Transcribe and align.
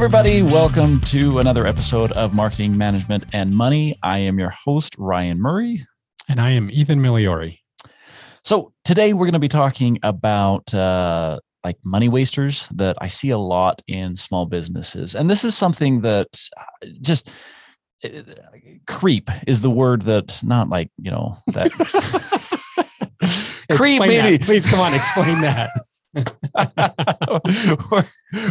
everybody. 0.00 0.40
Welcome 0.40 0.98
to 1.02 1.40
another 1.40 1.66
episode 1.66 2.10
of 2.12 2.32
Marketing 2.32 2.74
Management 2.74 3.26
and 3.34 3.54
Money. 3.54 3.94
I 4.02 4.20
am 4.20 4.38
your 4.38 4.48
host, 4.48 4.94
Ryan 4.96 5.38
Murray. 5.38 5.82
And 6.26 6.40
I 6.40 6.52
am 6.52 6.70
Ethan 6.70 7.00
Miliori. 7.00 7.58
So, 8.42 8.72
today 8.82 9.12
we're 9.12 9.26
going 9.26 9.34
to 9.34 9.38
be 9.38 9.46
talking 9.46 9.98
about 10.02 10.72
uh, 10.72 11.38
like 11.64 11.76
money 11.84 12.08
wasters 12.08 12.66
that 12.70 12.96
I 13.02 13.08
see 13.08 13.28
a 13.28 13.36
lot 13.36 13.82
in 13.88 14.16
small 14.16 14.46
businesses. 14.46 15.14
And 15.14 15.28
this 15.28 15.44
is 15.44 15.54
something 15.54 16.00
that 16.00 16.28
uh, 16.56 16.86
just 17.02 17.30
uh, 18.02 18.08
creep 18.86 19.30
is 19.46 19.60
the 19.60 19.68
word 19.68 20.00
that 20.02 20.42
not 20.42 20.70
like, 20.70 20.90
you 20.96 21.10
know, 21.10 21.36
that 21.48 21.72
creep 23.76 24.00
maybe. 24.00 24.38
That. 24.38 24.46
Please 24.46 24.64
come 24.64 24.80
on, 24.80 24.94
explain 24.94 25.42
that. 25.42 25.68
we're, 26.14 26.24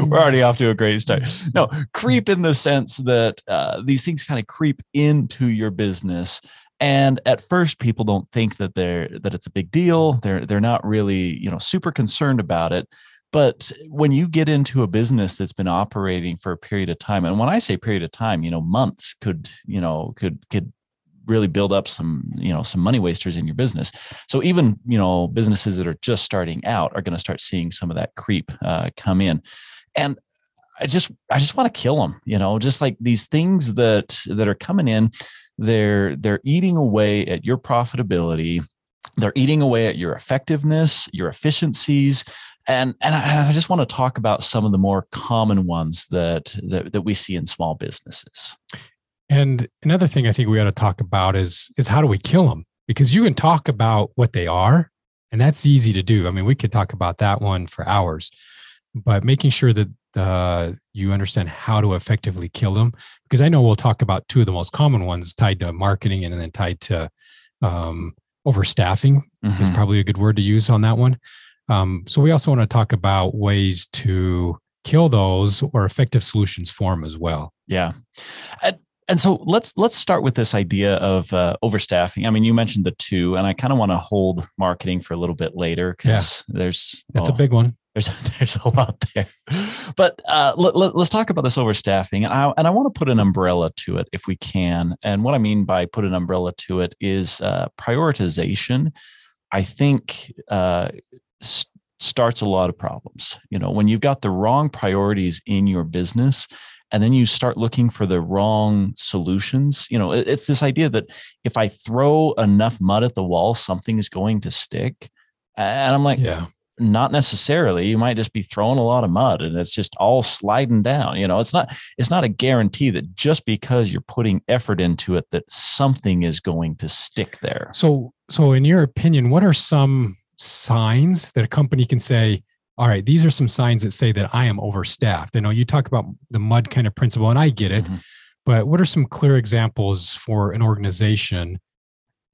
we're, 0.05 0.19
already 0.19 0.41
off 0.41 0.57
to 0.57 0.69
a 0.69 0.75
great 0.75 1.01
start. 1.01 1.23
No, 1.53 1.67
creep 1.93 2.29
in 2.29 2.41
the 2.41 2.53
sense 2.53 2.97
that 2.97 3.41
uh, 3.47 3.81
these 3.83 4.05
things 4.05 4.23
kind 4.23 4.39
of 4.39 4.47
creep 4.47 4.81
into 4.93 5.47
your 5.47 5.71
business. 5.71 6.41
And 6.79 7.19
at 7.25 7.41
first, 7.41 7.79
people 7.79 8.05
don't 8.05 8.29
think 8.31 8.57
that 8.57 8.75
they're 8.75 9.09
that 9.19 9.33
it's 9.33 9.47
a 9.47 9.51
big 9.51 9.71
deal. 9.71 10.13
They're 10.13 10.45
they're 10.45 10.61
not 10.61 10.85
really 10.85 11.37
you 11.37 11.51
know 11.51 11.57
super 11.57 11.91
concerned 11.91 12.39
about 12.39 12.71
it. 12.71 12.87
But 13.31 13.71
when 13.87 14.11
you 14.11 14.27
get 14.27 14.49
into 14.49 14.81
a 14.81 14.87
business 14.87 15.35
that's 15.35 15.53
been 15.53 15.67
operating 15.67 16.37
for 16.37 16.51
a 16.51 16.57
period 16.57 16.89
of 16.89 16.97
time, 16.97 17.25
and 17.25 17.37
when 17.37 17.49
I 17.49 17.59
say 17.59 17.77
period 17.77 18.01
of 18.01 18.11
time, 18.11 18.43
you 18.43 18.49
know, 18.49 18.61
months 18.61 19.15
could 19.19 19.49
you 19.65 19.81
know 19.81 20.13
could 20.15 20.39
could 20.49 20.71
really 21.29 21.47
build 21.47 21.71
up 21.71 21.87
some 21.87 22.23
you 22.35 22.53
know 22.53 22.63
some 22.63 22.81
money 22.81 22.99
wasters 22.99 23.37
in 23.37 23.45
your 23.45 23.55
business. 23.55 23.91
So 24.27 24.43
even 24.43 24.79
you 24.85 24.97
know 24.97 25.27
businesses 25.27 25.77
that 25.77 25.87
are 25.87 25.97
just 26.01 26.23
starting 26.23 26.65
out 26.65 26.91
are 26.95 27.01
going 27.01 27.15
to 27.15 27.19
start 27.19 27.41
seeing 27.41 27.71
some 27.71 27.89
of 27.89 27.97
that 27.97 28.15
creep 28.15 28.51
uh, 28.63 28.89
come 28.97 29.21
in. 29.21 29.41
And 29.95 30.19
i 30.81 30.85
just 30.85 31.11
i 31.29 31.37
just 31.37 31.57
want 31.57 31.67
to 31.67 31.77
kill 31.77 31.99
them 31.99 32.21
you 32.23 32.39
know 32.39 32.57
just 32.57 32.79
like 32.79 32.95
these 33.01 33.27
things 33.27 33.73
that 33.73 34.17
that 34.27 34.47
are 34.47 34.55
coming 34.55 34.87
in 34.87 35.11
they're 35.59 36.15
they're 36.15 36.39
eating 36.43 36.77
away 36.77 37.25
at 37.25 37.45
your 37.45 37.57
profitability. 37.57 38.63
They're 39.17 39.33
eating 39.35 39.61
away 39.61 39.87
at 39.87 39.97
your 39.97 40.13
effectiveness 40.13 41.09
your 41.11 41.27
efficiencies. 41.27 42.23
And 42.65 42.95
and 43.01 43.13
I, 43.13 43.49
I 43.49 43.51
just 43.51 43.69
want 43.69 43.81
to 43.81 43.95
talk 43.95 44.17
about 44.17 44.43
some 44.43 44.65
of 44.65 44.71
the 44.71 44.77
more 44.77 45.07
common 45.11 45.65
ones 45.65 46.07
that, 46.07 46.55
that 46.69 46.93
that 46.93 47.01
we 47.01 47.13
see 47.13 47.35
in 47.35 47.45
small 47.45 47.75
businesses 47.75 48.55
and 49.29 49.67
another 49.83 50.07
thing 50.07 50.27
I 50.27 50.31
think 50.31 50.49
we 50.49 50.59
ought 50.59 50.65
to 50.65 50.71
talk 50.71 51.01
about 51.01 51.35
is 51.35 51.69
is 51.77 51.87
how 51.87 52.01
do 52.01 52.07
we 52.07 52.17
kill 52.17 52.47
them? 52.49 52.65
Because 52.87 53.13
you 53.13 53.23
can 53.23 53.33
talk 53.33 53.67
about 53.67 54.11
what 54.15 54.33
they 54.33 54.47
are, 54.47 54.91
and 55.31 55.39
that's 55.39 55.65
easy 55.65 55.93
to 55.93 56.03
do. 56.03 56.27
I 56.27 56.31
mean, 56.31 56.45
we 56.45 56.55
could 56.55 56.71
talk 56.71 56.93
about 56.93 57.17
that 57.17 57.41
one 57.41 57.67
for 57.67 57.87
hours, 57.87 58.31
but 58.95 59.23
making 59.23 59.51
sure 59.51 59.73
that 59.73 59.87
uh, 60.15 60.73
you 60.93 61.11
understand 61.11 61.49
how 61.49 61.81
to 61.81 61.93
effectively 61.93 62.49
kill 62.49 62.73
them. 62.73 62.93
Because 63.23 63.41
I 63.41 63.49
know 63.49 63.61
we'll 63.61 63.75
talk 63.75 64.01
about 64.01 64.27
two 64.27 64.39
of 64.39 64.47
the 64.47 64.51
most 64.51 64.71
common 64.71 65.05
ones 65.05 65.33
tied 65.33 65.59
to 65.59 65.71
marketing 65.71 66.25
and 66.25 66.39
then 66.39 66.51
tied 66.51 66.81
to 66.81 67.09
um, 67.61 68.13
overstaffing 68.47 69.21
mm-hmm. 69.45 69.61
is 69.61 69.69
probably 69.69 69.99
a 69.99 70.03
good 70.03 70.17
word 70.17 70.35
to 70.37 70.41
use 70.41 70.69
on 70.69 70.81
that 70.81 70.97
one. 70.97 71.19
Um, 71.67 72.05
so 72.07 72.21
we 72.21 72.31
also 72.31 72.51
want 72.51 72.61
to 72.61 72.67
talk 72.67 72.93
about 72.93 73.35
ways 73.35 73.87
to 73.87 74.57
kill 74.83 75.09
those 75.09 75.61
or 75.73 75.85
effective 75.85 76.23
solutions 76.23 76.71
for 76.71 76.93
them 76.93 77.03
as 77.03 77.17
well. 77.17 77.53
Yeah. 77.67 77.93
And 79.09 79.19
so 79.19 79.41
let's 79.43 79.73
let's 79.75 79.97
start 79.97 80.21
with 80.21 80.35
this 80.35 80.53
idea 80.53 80.97
of 80.97 81.33
uh, 81.33 81.57
overstaffing. 81.63 82.27
I 82.27 82.29
mean, 82.29 82.43
you 82.43 82.53
mentioned 82.53 82.85
the 82.85 82.91
two, 82.91 83.35
and 83.35 83.47
I 83.47 83.53
kind 83.53 83.73
of 83.73 83.79
want 83.79 83.91
to 83.91 83.97
hold 83.97 84.47
marketing 84.59 85.01
for 85.01 85.15
a 85.15 85.17
little 85.17 85.35
bit 85.35 85.55
later 85.55 85.95
because 85.97 86.43
yeah. 86.47 86.59
there's 86.59 87.03
that's 87.11 87.27
a 87.27 87.33
big 87.33 87.51
one. 87.51 87.75
There's 87.95 88.07
there's 88.37 88.55
a 88.57 88.69
lot 88.69 89.03
there, 89.15 89.25
but 89.97 90.21
uh, 90.27 90.53
let, 90.55 90.75
let, 90.75 90.95
us 90.95 91.09
talk 91.09 91.31
about 91.31 91.41
this 91.41 91.57
overstaffing, 91.57 92.23
and 92.23 92.27
I 92.27 92.53
and 92.55 92.67
I 92.67 92.69
want 92.69 92.93
to 92.93 92.97
put 92.97 93.09
an 93.09 93.19
umbrella 93.19 93.71
to 93.77 93.97
it 93.97 94.07
if 94.13 94.27
we 94.27 94.35
can. 94.35 94.95
And 95.01 95.23
what 95.23 95.33
I 95.33 95.39
mean 95.39 95.65
by 95.65 95.87
put 95.87 96.05
an 96.05 96.13
umbrella 96.13 96.53
to 96.67 96.81
it 96.81 96.93
is 97.01 97.41
uh, 97.41 97.69
prioritization. 97.79 98.91
I 99.51 99.63
think 99.63 100.31
uh, 100.49 100.89
starts 101.99 102.41
a 102.41 102.45
lot 102.45 102.69
of 102.69 102.77
problems. 102.77 103.39
You 103.49 103.57
know, 103.57 103.71
when 103.71 103.87
you've 103.87 104.01
got 104.01 104.21
the 104.21 104.29
wrong 104.29 104.69
priorities 104.69 105.41
in 105.47 105.65
your 105.65 105.83
business 105.83 106.47
and 106.91 107.03
then 107.03 107.13
you 107.13 107.25
start 107.25 107.57
looking 107.57 107.89
for 107.89 108.05
the 108.05 108.21
wrong 108.21 108.93
solutions 108.95 109.87
you 109.89 109.99
know 109.99 110.11
it's 110.11 110.47
this 110.47 110.63
idea 110.63 110.89
that 110.89 111.05
if 111.43 111.57
i 111.57 111.67
throw 111.67 112.33
enough 112.33 112.79
mud 112.81 113.03
at 113.03 113.15
the 113.15 113.23
wall 113.23 113.53
something 113.55 113.97
is 113.99 114.09
going 114.09 114.41
to 114.41 114.51
stick. 114.51 115.09
And 115.57 115.93
i'm 115.93 116.03
like 116.03 116.19
yeah. 116.19 116.47
not 116.79 117.11
necessarily. 117.11 117.87
You 117.87 117.97
might 117.97 118.15
just 118.15 118.31
be 118.31 118.41
throwing 118.41 118.77
a 118.77 118.85
lot 118.85 119.03
of 119.03 119.09
mud 119.09 119.41
and 119.41 119.57
it's 119.57 119.73
just 119.73 119.95
all 119.97 120.21
sliding 120.21 120.81
down 120.81 121.17
you 121.17 121.27
know? 121.27 121.39
It's 121.39 121.53
not 121.53 121.71
it's 121.97 122.09
not 122.09 122.23
a 122.23 122.29
guarantee 122.29 122.89
that 122.91 123.13
just 123.15 123.45
because 123.45 123.91
you're 123.91 124.01
putting 124.01 124.41
effort 124.47 124.79
into 124.79 125.15
it 125.15 125.25
that 125.31 125.49
something 125.51 126.23
is 126.23 126.39
going 126.39 126.75
to 126.77 126.89
stick 126.89 127.39
there. 127.41 127.71
So 127.73 128.13
so 128.29 128.53
in 128.53 128.65
your 128.65 128.81
opinion 128.83 129.29
what 129.29 129.43
are 129.43 129.53
some 129.53 130.15
signs 130.37 131.31
that 131.33 131.43
a 131.43 131.47
company 131.47 131.85
can 131.85 131.99
say 131.99 132.43
all 132.79 132.87
right, 132.87 133.05
these 133.05 133.25
are 133.25 133.29
some 133.29 133.49
signs 133.49 133.83
that 133.83 133.91
say 133.91 134.13
that 134.13 134.29
I 134.33 134.45
am 134.45 134.57
overstaffed. 134.57 135.35
I 135.35 135.41
know 135.41 135.49
you 135.49 135.65
talk 135.65 135.85
about 135.85 136.05
the 136.31 136.39
mud 136.39 136.69
kind 136.71 136.87
of 136.87 136.95
principle, 136.95 137.29
and 137.29 137.37
I 137.37 137.49
get 137.49 137.73
it, 137.73 137.83
mm-hmm. 137.83 137.97
but 138.45 138.67
what 138.67 138.79
are 138.79 138.85
some 138.85 139.05
clear 139.05 139.35
examples 139.35 140.15
for 140.15 140.53
an 140.53 140.61
organization 140.61 141.59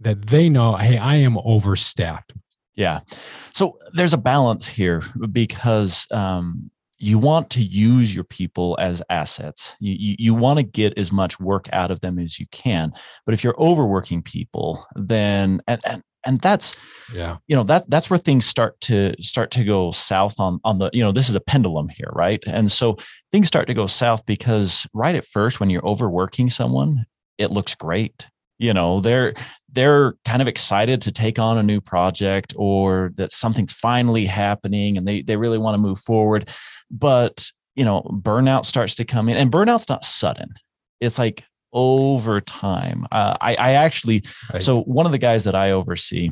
that 0.02 0.28
they 0.28 0.48
know, 0.48 0.76
hey, 0.76 1.00
I 1.00 1.16
am 1.16 1.36
overstaffed? 1.38 2.32
Yeah. 2.76 3.00
So 3.54 3.80
there's 3.94 4.14
a 4.14 4.20
balance 4.20 4.68
here 4.68 5.02
because 5.32 6.06
um, 6.12 6.70
you 7.00 7.18
want 7.18 7.50
to 7.52 7.64
use 7.64 8.14
your 8.14 8.26
people 8.26 8.78
as 8.80 9.02
assets. 9.10 9.76
You, 9.80 9.96
you, 9.98 10.16
you 10.20 10.34
want 10.36 10.58
to 10.60 10.64
get 10.64 10.96
as 10.98 11.12
much 11.12 11.40
work 11.40 11.68
out 11.74 11.90
of 11.90 12.02
them 12.02 12.20
as 12.20 12.40
you 12.40 12.46
can. 12.52 12.92
But 13.26 13.34
if 13.34 13.44
you're 13.44 13.60
overworking 13.60 14.22
people, 14.22 14.86
then, 14.96 15.62
and, 15.68 15.82
and 15.86 16.04
and 16.26 16.40
that's 16.42 16.76
yeah. 17.14 17.38
you 17.48 17.56
know 17.56 17.64
that 17.64 17.90
that's 17.90 18.10
where 18.10 18.18
things 18.18 18.46
start 18.46 18.80
to 18.82 19.14
start 19.22 19.52
to 19.52 19.64
go 19.64 19.92
south 19.92 20.40
on 20.40 20.60
on 20.64 20.80
the 20.80 20.90
you 20.94 21.04
know 21.04 21.12
this 21.12 21.30
is 21.30 21.36
a 21.36 21.42
pendulum 21.42 21.88
here 21.90 22.10
right? 22.14 22.44
And 22.48 22.72
so 22.72 22.98
things 23.32 23.48
start 23.48 23.68
to 23.68 23.74
go 23.74 23.88
south 23.88 24.26
because 24.26 24.88
right 24.94 25.16
at 25.16 25.26
first 25.26 25.60
when 25.60 25.70
you're 25.70 25.86
overworking 25.86 26.50
someone 26.50 27.06
it 27.38 27.52
looks 27.52 27.76
great. 27.76 28.28
You 28.58 28.74
know 28.74 29.02
they're 29.02 29.34
they're 29.72 30.16
kind 30.24 30.42
of 30.42 30.48
excited 30.48 31.02
to 31.04 31.12
take 31.12 31.38
on 31.38 31.58
a 31.58 31.64
new 31.64 31.82
project 31.82 32.54
or 32.56 33.12
that 33.16 33.34
something's 33.34 33.74
finally 33.74 34.26
happening 34.26 34.98
and 34.98 35.08
they 35.08 35.22
they 35.22 35.38
really 35.38 35.58
want 35.58 35.76
to 35.76 35.80
move 35.80 36.00
forward. 36.00 36.50
But 36.90 37.52
you 37.76 37.86
know 37.86 38.02
burnout 38.02 38.66
starts 38.66 38.96
to 38.96 39.06
come 39.06 39.30
in. 39.30 39.38
And 39.38 39.52
burnout's 39.52 39.90
not 39.90 40.04
sudden. 40.04 40.54
It's 41.02 41.20
like 41.20 41.44
over 41.76 42.42
time. 42.42 43.06
Uh, 43.12 43.36
I, 43.40 43.56
I 43.56 43.72
actually, 43.74 44.24
right. 44.52 44.64
so 44.64 44.82
one 44.84 45.06
of 45.06 45.12
the 45.12 45.18
guys 45.20 45.44
that 45.44 45.54
I 45.54 45.72
oversee, 45.72 46.32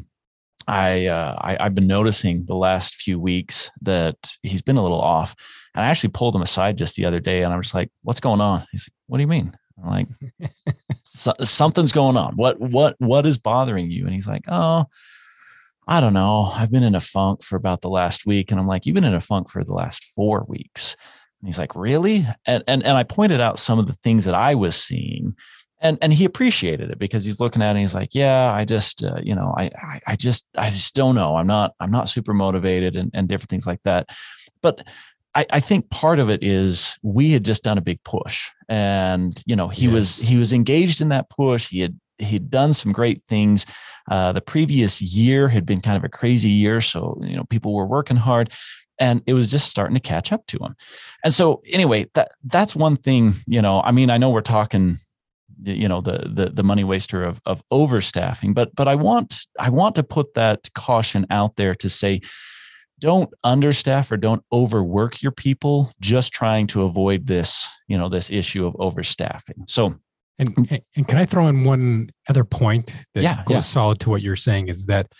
I, 0.67 1.07
uh, 1.07 1.37
I 1.39 1.61
have 1.61 1.75
been 1.75 1.85
noticing 1.85 2.45
the 2.45 2.55
last 2.55 2.95
few 2.95 3.19
weeks 3.19 3.69
that 3.81 4.15
he's 4.41 4.61
been 4.61 4.77
a 4.77 4.81
little 4.81 5.01
off, 5.01 5.35
and 5.75 5.83
I 5.83 5.89
actually 5.89 6.11
pulled 6.11 6.35
him 6.35 6.41
aside 6.41 6.77
just 6.77 6.95
the 6.95 7.05
other 7.05 7.19
day, 7.19 7.43
and 7.43 7.53
I'm 7.53 7.61
just 7.61 7.75
like, 7.75 7.91
"What's 8.01 8.21
going 8.21 8.39
on?" 8.39 8.65
He's 8.71 8.85
like, 8.85 8.93
"What 9.07 9.17
do 9.17 9.21
you 9.21 9.27
mean?" 9.27 9.55
I'm 9.77 9.89
like, 9.89 10.07
so, 11.03 11.33
"Something's 11.41 11.91
going 11.91 12.15
on. 12.15 12.37
What 12.37 12.61
what 12.61 12.95
what 12.99 13.25
is 13.25 13.37
bothering 13.37 13.91
you?" 13.91 14.05
And 14.05 14.13
he's 14.13 14.27
like, 14.27 14.45
"Oh." 14.47 14.85
I 15.85 15.99
don't 15.99 16.13
know. 16.13 16.43
I've 16.43 16.71
been 16.71 16.83
in 16.83 16.95
a 16.95 17.01
funk 17.01 17.43
for 17.43 17.57
about 17.57 17.81
the 17.81 17.89
last 17.89 18.25
week. 18.25 18.51
And 18.51 18.57
I'm 18.57 18.67
like, 18.67 18.85
you've 18.85 18.95
been 18.95 19.03
in 19.03 19.13
a 19.13 19.19
funk 19.19 19.49
for 19.49 19.65
the 19.65 19.73
last 19.73 20.05
four 20.15 20.45
weeks. 20.47 20.95
And 21.43 21.49
he's 21.49 21.57
like, 21.57 21.75
really? 21.75 22.25
And, 22.45 22.63
and, 22.67 22.83
and 22.83 22.97
I 22.97 23.03
pointed 23.03 23.41
out 23.41 23.59
some 23.59 23.77
of 23.77 23.87
the 23.87 23.93
things 23.93 24.23
that 24.23 24.33
I 24.33 24.55
was 24.55 24.77
seeing 24.77 25.35
and, 25.83 25.97
and 26.01 26.13
he 26.13 26.23
appreciated 26.23 26.89
it 26.91 26.97
because 26.97 27.25
he's 27.25 27.41
looking 27.41 27.61
at 27.61 27.67
it 27.67 27.71
and 27.71 27.79
he's 27.79 27.93
like, 27.93 28.15
yeah, 28.15 28.53
I 28.53 28.63
just, 28.63 29.03
uh, 29.03 29.19
you 29.21 29.35
know, 29.35 29.53
I, 29.55 29.65
I, 29.65 30.01
I 30.07 30.15
just, 30.15 30.45
I 30.57 30.69
just 30.69 30.95
don't 30.95 31.13
know. 31.13 31.35
I'm 31.35 31.45
not, 31.45 31.73
I'm 31.81 31.91
not 31.91 32.07
super 32.07 32.33
motivated 32.33 32.95
and, 32.95 33.11
and 33.13 33.27
different 33.27 33.49
things 33.49 33.67
like 33.67 33.83
that. 33.83 34.07
But 34.61 34.87
I, 35.35 35.45
I 35.51 35.59
think 35.59 35.89
part 35.89 36.19
of 36.19 36.29
it 36.29 36.41
is 36.41 36.97
we 37.03 37.33
had 37.33 37.43
just 37.43 37.65
done 37.65 37.77
a 37.77 37.81
big 37.81 38.01
push 38.05 38.49
and, 38.69 39.43
you 39.45 39.57
know, 39.57 39.67
he 39.67 39.87
yes. 39.87 39.93
was, 39.93 40.17
he 40.19 40.37
was 40.37 40.53
engaged 40.53 41.01
in 41.01 41.09
that 41.09 41.29
push. 41.29 41.67
He 41.67 41.81
had, 41.81 41.99
he'd 42.17 42.49
done 42.49 42.71
some 42.71 42.93
great 42.93 43.21
things. 43.27 43.65
Uh, 44.09 44.31
the 44.31 44.41
previous 44.41 45.01
year 45.01 45.49
had 45.49 45.65
been 45.65 45.81
kind 45.81 45.97
of 45.97 46.05
a 46.05 46.09
crazy 46.09 46.49
year. 46.49 46.79
So, 46.79 47.19
you 47.21 47.35
know, 47.35 47.43
people 47.43 47.73
were 47.73 47.85
working 47.85 48.15
hard 48.15 48.53
and 48.99 49.21
it 49.25 49.33
was 49.33 49.49
just 49.49 49.67
starting 49.67 49.95
to 49.95 50.01
catch 50.01 50.31
up 50.31 50.45
to 50.47 50.57
him. 50.57 50.75
And 51.23 51.33
so 51.33 51.61
anyway, 51.71 52.07
that 52.13 52.31
that's 52.45 52.75
one 52.75 52.97
thing, 52.97 53.35
you 53.47 53.61
know, 53.61 53.81
I 53.81 53.91
mean, 53.91 54.09
I 54.09 54.17
know 54.17 54.29
we're 54.29 54.41
talking 54.41 54.97
you 55.65 55.87
know 55.87 56.01
the 56.01 56.29
the 56.33 56.49
the 56.49 56.63
money 56.63 56.83
waster 56.83 57.23
of 57.23 57.39
of 57.45 57.63
overstaffing 57.71 58.53
but 58.53 58.75
but 58.75 58.87
I 58.87 58.95
want 58.95 59.45
I 59.59 59.69
want 59.69 59.95
to 59.95 60.03
put 60.03 60.33
that 60.33 60.67
caution 60.73 61.25
out 61.29 61.55
there 61.55 61.75
to 61.75 61.89
say 61.89 62.21
don't 62.99 63.29
understaff 63.45 64.11
or 64.11 64.17
don't 64.17 64.43
overwork 64.51 65.21
your 65.21 65.31
people 65.31 65.91
just 66.01 66.33
trying 66.33 66.67
to 66.67 66.81
avoid 66.81 67.27
this 67.27 67.69
you 67.87 67.97
know 67.97 68.09
this 68.09 68.29
issue 68.31 68.65
of 68.65 68.73
overstaffing 68.73 69.69
so 69.69 69.95
and, 70.39 70.81
and 70.95 71.07
can 71.07 71.17
I 71.17 71.25
throw 71.25 71.47
in 71.47 71.63
one 71.63 72.09
other 72.27 72.43
point 72.43 72.93
that 73.13 73.23
yeah, 73.23 73.43
goes 73.45 73.55
yeah. 73.55 73.61
solid 73.61 73.99
to 74.01 74.09
what 74.09 74.21
you're 74.21 74.35
saying 74.35 74.67
is 74.67 74.87
that 74.87 75.11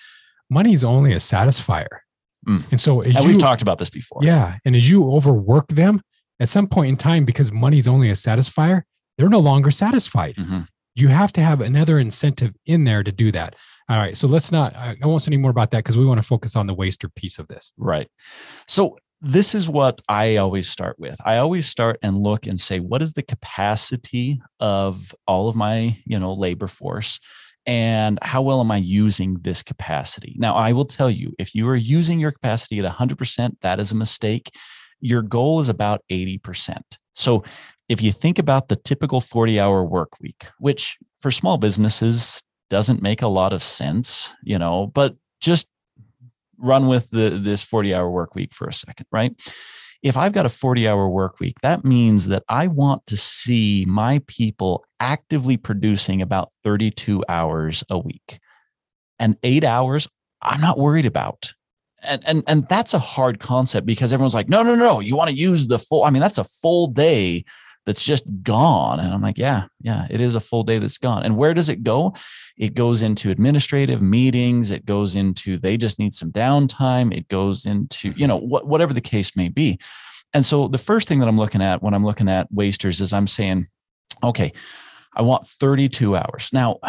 money 0.49 0.73
is 0.73 0.83
only 0.83 1.13
a 1.13 1.17
satisfier. 1.17 1.99
Mm. 2.47 2.63
And 2.71 2.79
so 2.79 3.01
and 3.01 3.13
you, 3.13 3.23
we've 3.23 3.37
talked 3.37 3.61
about 3.61 3.77
this 3.77 3.89
before. 3.89 4.19
Yeah. 4.23 4.57
And 4.65 4.75
as 4.75 4.89
you 4.89 5.11
overwork 5.11 5.67
them, 5.67 6.01
at 6.39 6.49
some 6.49 6.67
point 6.67 6.89
in 6.89 6.97
time, 6.97 7.25
because 7.25 7.51
money's 7.51 7.87
only 7.87 8.09
a 8.09 8.13
satisfier, 8.13 8.81
they're 9.17 9.29
no 9.29 9.39
longer 9.39 9.71
satisfied. 9.71 10.35
Mm-hmm. 10.35 10.61
You 10.95 11.07
have 11.07 11.31
to 11.33 11.41
have 11.41 11.61
another 11.61 11.99
incentive 11.99 12.53
in 12.65 12.83
there 12.83 13.03
to 13.03 13.11
do 13.11 13.31
that. 13.31 13.55
All 13.89 13.97
right. 13.97 14.15
So 14.15 14.27
let's 14.27 14.51
not, 14.51 14.75
I 14.75 14.95
won't 15.03 15.21
say 15.21 15.29
any 15.29 15.37
more 15.37 15.51
about 15.51 15.71
that 15.71 15.79
because 15.79 15.97
we 15.97 16.05
want 16.05 16.21
to 16.21 16.27
focus 16.27 16.55
on 16.55 16.67
the 16.67 16.73
waster 16.73 17.09
piece 17.09 17.39
of 17.39 17.47
this. 17.47 17.73
Right. 17.77 18.07
So 18.67 18.97
this 19.21 19.55
is 19.55 19.69
what 19.69 20.01
I 20.09 20.37
always 20.37 20.69
start 20.69 20.97
with. 20.99 21.15
I 21.25 21.37
always 21.37 21.67
start 21.67 21.97
and 22.01 22.17
look 22.17 22.45
and 22.45 22.59
say, 22.59 22.79
what 22.79 23.01
is 23.01 23.13
the 23.13 23.23
capacity 23.23 24.41
of 24.59 25.15
all 25.27 25.47
of 25.47 25.55
my, 25.55 25.97
you 26.05 26.19
know, 26.19 26.33
labor 26.33 26.67
force? 26.67 27.19
And 27.65 28.19
how 28.21 28.41
well 28.41 28.59
am 28.59 28.71
I 28.71 28.77
using 28.77 29.35
this 29.41 29.63
capacity? 29.63 30.35
Now, 30.37 30.55
I 30.55 30.73
will 30.73 30.85
tell 30.85 31.09
you, 31.09 31.33
if 31.39 31.55
you 31.55 31.67
are 31.69 31.75
using 31.75 32.19
your 32.19 32.31
capacity 32.31 32.79
at 32.79 32.91
100%, 32.91 33.55
that 33.61 33.79
is 33.79 33.91
a 33.91 33.95
mistake. 33.95 34.51
Your 34.99 35.21
goal 35.21 35.59
is 35.61 35.69
about 35.69 36.01
80%. 36.11 36.81
So 37.13 37.43
if 37.87 38.01
you 38.01 38.11
think 38.11 38.39
about 38.39 38.67
the 38.67 38.75
typical 38.75 39.21
40 39.21 39.59
hour 39.59 39.85
work 39.85 40.19
week, 40.19 40.45
which 40.59 40.97
for 41.21 41.31
small 41.31 41.57
businesses 41.57 42.43
doesn't 42.69 43.01
make 43.01 43.21
a 43.21 43.27
lot 43.27 43.53
of 43.53 43.63
sense, 43.63 44.33
you 44.43 44.57
know, 44.57 44.87
but 44.87 45.15
just 45.39 45.67
run 46.57 46.87
with 46.87 47.09
the 47.11 47.29
this 47.29 47.61
40 47.63 47.93
hour 47.93 48.09
work 48.09 48.35
week 48.35 48.53
for 48.53 48.67
a 48.67 48.73
second, 48.73 49.05
right? 49.11 49.33
If 50.03 50.17
I've 50.17 50.33
got 50.33 50.45
a 50.45 50.49
40 50.49 50.87
hour 50.87 51.07
work 51.09 51.39
week, 51.39 51.61
that 51.61 51.85
means 51.85 52.27
that 52.27 52.43
I 52.49 52.67
want 52.67 53.05
to 53.07 53.17
see 53.17 53.85
my 53.87 54.21
people 54.27 54.85
actively 54.99 55.57
producing 55.57 56.21
about 56.21 56.51
32 56.63 57.23
hours 57.29 57.83
a 57.89 57.97
week. 57.97 58.39
And 59.17 59.37
eight 59.43 59.63
hours, 59.63 60.07
I'm 60.41 60.59
not 60.59 60.77
worried 60.77 61.05
about. 61.05 61.53
And, 62.01 62.21
and, 62.27 62.43
and 62.47 62.67
that's 62.67 62.93
a 62.93 62.99
hard 62.99 63.39
concept 63.39 63.87
because 63.87 64.11
everyone's 64.11 64.33
like, 64.33 64.49
no, 64.49 64.61
no, 64.61 64.75
no, 64.75 64.99
you 64.99 65.15
want 65.15 65.29
to 65.29 65.35
use 65.35 65.67
the 65.67 65.79
full. 65.79 66.03
I 66.03 66.09
mean, 66.09 66.21
that's 66.21 66.37
a 66.37 66.43
full 66.43 66.87
day 66.87 67.45
that's 67.85 68.03
just 68.03 68.25
gone. 68.43 68.99
And 68.99 69.13
I'm 69.13 69.21
like, 69.21 69.37
yeah, 69.37 69.65
yeah, 69.81 70.07
it 70.09 70.21
is 70.21 70.35
a 70.35 70.39
full 70.39 70.63
day 70.63 70.79
that's 70.79 70.97
gone. 70.97 71.23
And 71.23 71.37
where 71.37 71.53
does 71.53 71.69
it 71.69 71.83
go? 71.83 72.13
It 72.57 72.75
goes 72.75 73.01
into 73.01 73.29
administrative 73.29 74.01
meetings. 74.01 74.71
It 74.71 74.85
goes 74.85 75.15
into 75.15 75.57
they 75.57 75.77
just 75.77 75.99
need 75.99 76.13
some 76.13 76.31
downtime. 76.31 77.15
It 77.15 77.27
goes 77.27 77.65
into, 77.65 78.11
you 78.11 78.27
know, 78.27 78.37
what, 78.37 78.67
whatever 78.67 78.93
the 78.93 79.01
case 79.01 79.35
may 79.35 79.49
be. 79.49 79.79
And 80.33 80.45
so 80.45 80.67
the 80.67 80.77
first 80.77 81.07
thing 81.07 81.19
that 81.19 81.27
I'm 81.27 81.37
looking 81.37 81.61
at 81.61 81.83
when 81.83 81.93
I'm 81.93 82.05
looking 82.05 82.29
at 82.29 82.51
wasters 82.51 83.01
is 83.01 83.13
I'm 83.13 83.27
saying, 83.27 83.67
okay, 84.23 84.51
I 85.15 85.21
want 85.21 85.47
32 85.47 86.15
hours. 86.15 86.49
Now, 86.53 86.79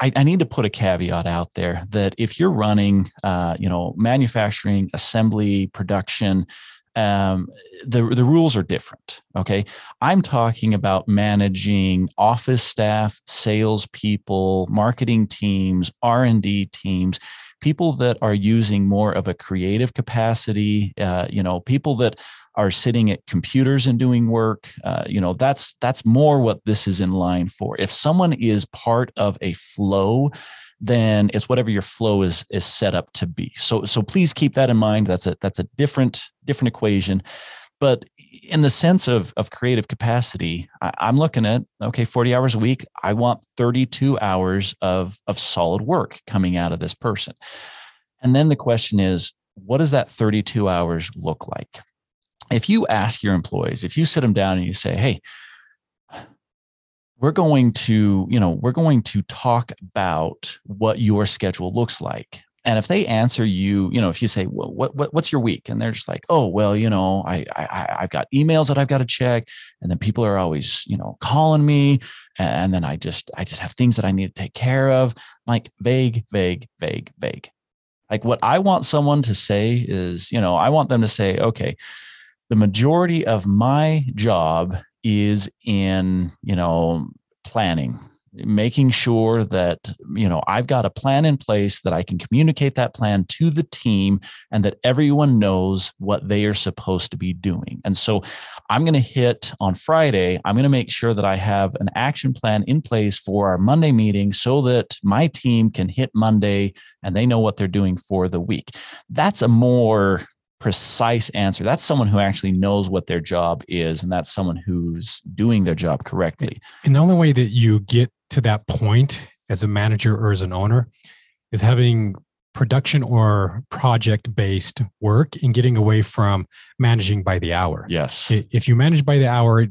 I, 0.00 0.10
I, 0.16 0.24
need 0.24 0.38
to 0.38 0.46
put 0.46 0.64
a 0.64 0.70
caveat 0.70 1.26
out 1.26 1.54
there 1.54 1.82
that 1.90 2.14
if 2.16 2.40
you're 2.40 2.50
running, 2.50 3.10
uh, 3.22 3.56
you 3.60 3.68
know, 3.68 3.94
manufacturing, 3.96 4.90
assembly, 4.94 5.68
production, 5.68 6.46
um, 6.94 7.48
the 7.84 8.02
the 8.04 8.24
rules 8.24 8.56
are 8.56 8.62
different. 8.62 9.22
Okay, 9.36 9.64
I'm 10.00 10.22
talking 10.22 10.74
about 10.74 11.08
managing 11.08 12.08
office 12.18 12.62
staff, 12.62 13.20
salespeople, 13.26 14.68
marketing 14.70 15.26
teams, 15.26 15.90
R 16.02 16.24
and 16.24 16.42
D 16.42 16.66
teams, 16.66 17.18
people 17.60 17.92
that 17.94 18.18
are 18.20 18.34
using 18.34 18.88
more 18.88 19.12
of 19.12 19.28
a 19.28 19.34
creative 19.34 19.94
capacity. 19.94 20.92
Uh, 20.98 21.26
you 21.30 21.42
know, 21.42 21.60
people 21.60 21.96
that 21.96 22.20
are 22.54 22.70
sitting 22.70 23.10
at 23.10 23.24
computers 23.26 23.86
and 23.86 23.98
doing 23.98 24.28
work. 24.28 24.68
Uh, 24.84 25.04
you 25.06 25.20
know, 25.20 25.32
that's 25.32 25.74
that's 25.80 26.04
more 26.04 26.40
what 26.40 26.60
this 26.66 26.86
is 26.86 27.00
in 27.00 27.12
line 27.12 27.48
for. 27.48 27.76
If 27.78 27.90
someone 27.90 28.32
is 28.34 28.66
part 28.66 29.10
of 29.16 29.38
a 29.40 29.54
flow 29.54 30.30
then 30.82 31.30
it's 31.32 31.48
whatever 31.48 31.70
your 31.70 31.82
flow 31.82 32.22
is 32.22 32.44
is 32.50 32.64
set 32.64 32.94
up 32.94 33.10
to 33.14 33.26
be. 33.26 33.52
So 33.54 33.84
so 33.84 34.02
please 34.02 34.34
keep 34.34 34.54
that 34.54 34.68
in 34.68 34.76
mind. 34.76 35.06
That's 35.06 35.26
a 35.26 35.36
that's 35.40 35.60
a 35.60 35.64
different 35.76 36.24
different 36.44 36.68
equation. 36.68 37.22
But 37.78 38.04
in 38.42 38.62
the 38.62 38.70
sense 38.70 39.08
of 39.08 39.32
of 39.36 39.50
creative 39.50 39.86
capacity, 39.86 40.68
I, 40.82 40.92
I'm 40.98 41.16
looking 41.16 41.46
at 41.46 41.62
okay, 41.80 42.04
40 42.04 42.34
hours 42.34 42.54
a 42.56 42.58
week. 42.58 42.84
I 43.02 43.12
want 43.12 43.44
32 43.56 44.18
hours 44.18 44.74
of 44.82 45.18
of 45.28 45.38
solid 45.38 45.82
work 45.82 46.20
coming 46.26 46.56
out 46.56 46.72
of 46.72 46.80
this 46.80 46.94
person. 46.94 47.34
And 48.20 48.34
then 48.34 48.48
the 48.48 48.56
question 48.56 48.98
is, 48.98 49.32
what 49.54 49.78
does 49.78 49.92
that 49.92 50.08
32 50.08 50.68
hours 50.68 51.10
look 51.14 51.46
like? 51.46 51.80
If 52.50 52.68
you 52.68 52.86
ask 52.88 53.22
your 53.22 53.34
employees, 53.34 53.84
if 53.84 53.96
you 53.96 54.04
sit 54.04 54.20
them 54.20 54.32
down 54.32 54.58
and 54.58 54.66
you 54.66 54.72
say, 54.72 54.96
hey, 54.96 55.20
we're 57.22 57.30
going 57.32 57.72
to, 57.72 58.26
you 58.28 58.40
know, 58.40 58.50
we're 58.50 58.72
going 58.72 59.00
to 59.00 59.22
talk 59.22 59.70
about 59.80 60.58
what 60.64 60.98
your 60.98 61.24
schedule 61.24 61.72
looks 61.72 62.00
like. 62.00 62.42
And 62.64 62.78
if 62.78 62.88
they 62.88 63.06
answer 63.06 63.44
you, 63.44 63.88
you 63.92 64.00
know, 64.00 64.10
if 64.10 64.20
you 64.20 64.28
say, 64.28 64.46
well, 64.46 64.72
what, 64.72 64.94
what 64.96 65.14
what's 65.14 65.32
your 65.32 65.40
week? 65.40 65.68
And 65.68 65.80
they're 65.80 65.92
just 65.92 66.08
like, 66.08 66.24
oh, 66.28 66.48
well, 66.48 66.76
you 66.76 66.90
know, 66.90 67.22
I, 67.26 67.44
I 67.56 67.96
I've 68.00 68.10
got 68.10 68.28
emails 68.34 68.68
that 68.68 68.78
I've 68.78 68.88
got 68.88 68.98
to 68.98 69.04
check. 69.04 69.48
And 69.80 69.90
then 69.90 69.98
people 69.98 70.24
are 70.24 70.36
always, 70.36 70.84
you 70.86 70.96
know, 70.96 71.16
calling 71.20 71.64
me. 71.64 72.00
And 72.38 72.74
then 72.74 72.84
I 72.84 72.96
just, 72.96 73.30
I 73.36 73.44
just 73.44 73.60
have 73.60 73.72
things 73.72 73.96
that 73.96 74.04
I 74.04 74.12
need 74.12 74.34
to 74.34 74.42
take 74.42 74.54
care 74.54 74.90
of. 74.90 75.14
Like 75.46 75.70
vague, 75.80 76.24
vague, 76.30 76.68
vague, 76.80 77.12
vague. 77.18 77.48
Like 78.10 78.24
what 78.24 78.40
I 78.42 78.58
want 78.58 78.84
someone 78.84 79.22
to 79.22 79.34
say 79.34 79.74
is, 79.76 80.30
you 80.32 80.40
know, 80.40 80.56
I 80.56 80.68
want 80.70 80.88
them 80.88 81.00
to 81.00 81.08
say, 81.08 81.38
okay, 81.38 81.76
the 82.50 82.56
majority 82.56 83.26
of 83.26 83.46
my 83.46 84.04
job 84.14 84.76
is 85.04 85.50
in, 85.64 86.32
you 86.42 86.56
know, 86.56 87.08
planning, 87.44 87.98
making 88.32 88.90
sure 88.90 89.44
that, 89.44 89.94
you 90.14 90.28
know, 90.28 90.42
I've 90.46 90.66
got 90.66 90.86
a 90.86 90.90
plan 90.90 91.24
in 91.24 91.36
place 91.36 91.82
that 91.82 91.92
I 91.92 92.02
can 92.02 92.18
communicate 92.18 92.76
that 92.76 92.94
plan 92.94 93.26
to 93.30 93.50
the 93.50 93.64
team 93.64 94.20
and 94.50 94.64
that 94.64 94.78
everyone 94.84 95.38
knows 95.38 95.92
what 95.98 96.28
they 96.28 96.46
are 96.46 96.54
supposed 96.54 97.10
to 97.10 97.16
be 97.16 97.34
doing. 97.34 97.82
And 97.84 97.96
so 97.96 98.22
I'm 98.70 98.84
going 98.84 98.94
to 98.94 99.00
hit 99.00 99.52
on 99.60 99.74
Friday, 99.74 100.40
I'm 100.44 100.54
going 100.54 100.62
to 100.62 100.70
make 100.70 100.90
sure 100.90 101.12
that 101.12 101.24
I 101.24 101.36
have 101.36 101.74
an 101.80 101.90
action 101.94 102.32
plan 102.32 102.62
in 102.66 102.80
place 102.80 103.18
for 103.18 103.48
our 103.48 103.58
Monday 103.58 103.92
meeting 103.92 104.32
so 104.32 104.62
that 104.62 104.96
my 105.02 105.26
team 105.26 105.70
can 105.70 105.88
hit 105.88 106.10
Monday 106.14 106.72
and 107.02 107.14
they 107.14 107.26
know 107.26 107.38
what 107.38 107.56
they're 107.56 107.68
doing 107.68 107.96
for 107.98 108.28
the 108.28 108.40
week. 108.40 108.70
That's 109.10 109.42
a 109.42 109.48
more 109.48 110.22
precise 110.62 111.28
answer. 111.30 111.64
That's 111.64 111.82
someone 111.82 112.06
who 112.06 112.20
actually 112.20 112.52
knows 112.52 112.88
what 112.88 113.08
their 113.08 113.20
job 113.20 113.64
is, 113.66 114.04
and 114.04 114.12
that's 114.12 114.32
someone 114.32 114.56
who's 114.56 115.20
doing 115.34 115.64
their 115.64 115.74
job 115.74 116.04
correctly. 116.04 116.60
And 116.84 116.94
the 116.94 117.00
only 117.00 117.16
way 117.16 117.32
that 117.32 117.50
you 117.50 117.80
get 117.80 118.12
to 118.30 118.40
that 118.42 118.68
point 118.68 119.28
as 119.50 119.64
a 119.64 119.66
manager 119.66 120.16
or 120.16 120.30
as 120.30 120.40
an 120.40 120.52
owner 120.52 120.88
is 121.50 121.60
having 121.60 122.14
production 122.54 123.02
or 123.02 123.64
project 123.70 124.32
based 124.36 124.82
work 125.00 125.34
and 125.42 125.52
getting 125.52 125.76
away 125.76 126.00
from 126.00 126.46
managing 126.78 127.24
by 127.24 127.40
the 127.40 127.52
hour. 127.52 127.84
Yes. 127.88 128.30
If 128.30 128.68
you 128.68 128.76
manage 128.76 129.04
by 129.04 129.18
the 129.18 129.28
hour, 129.28 129.66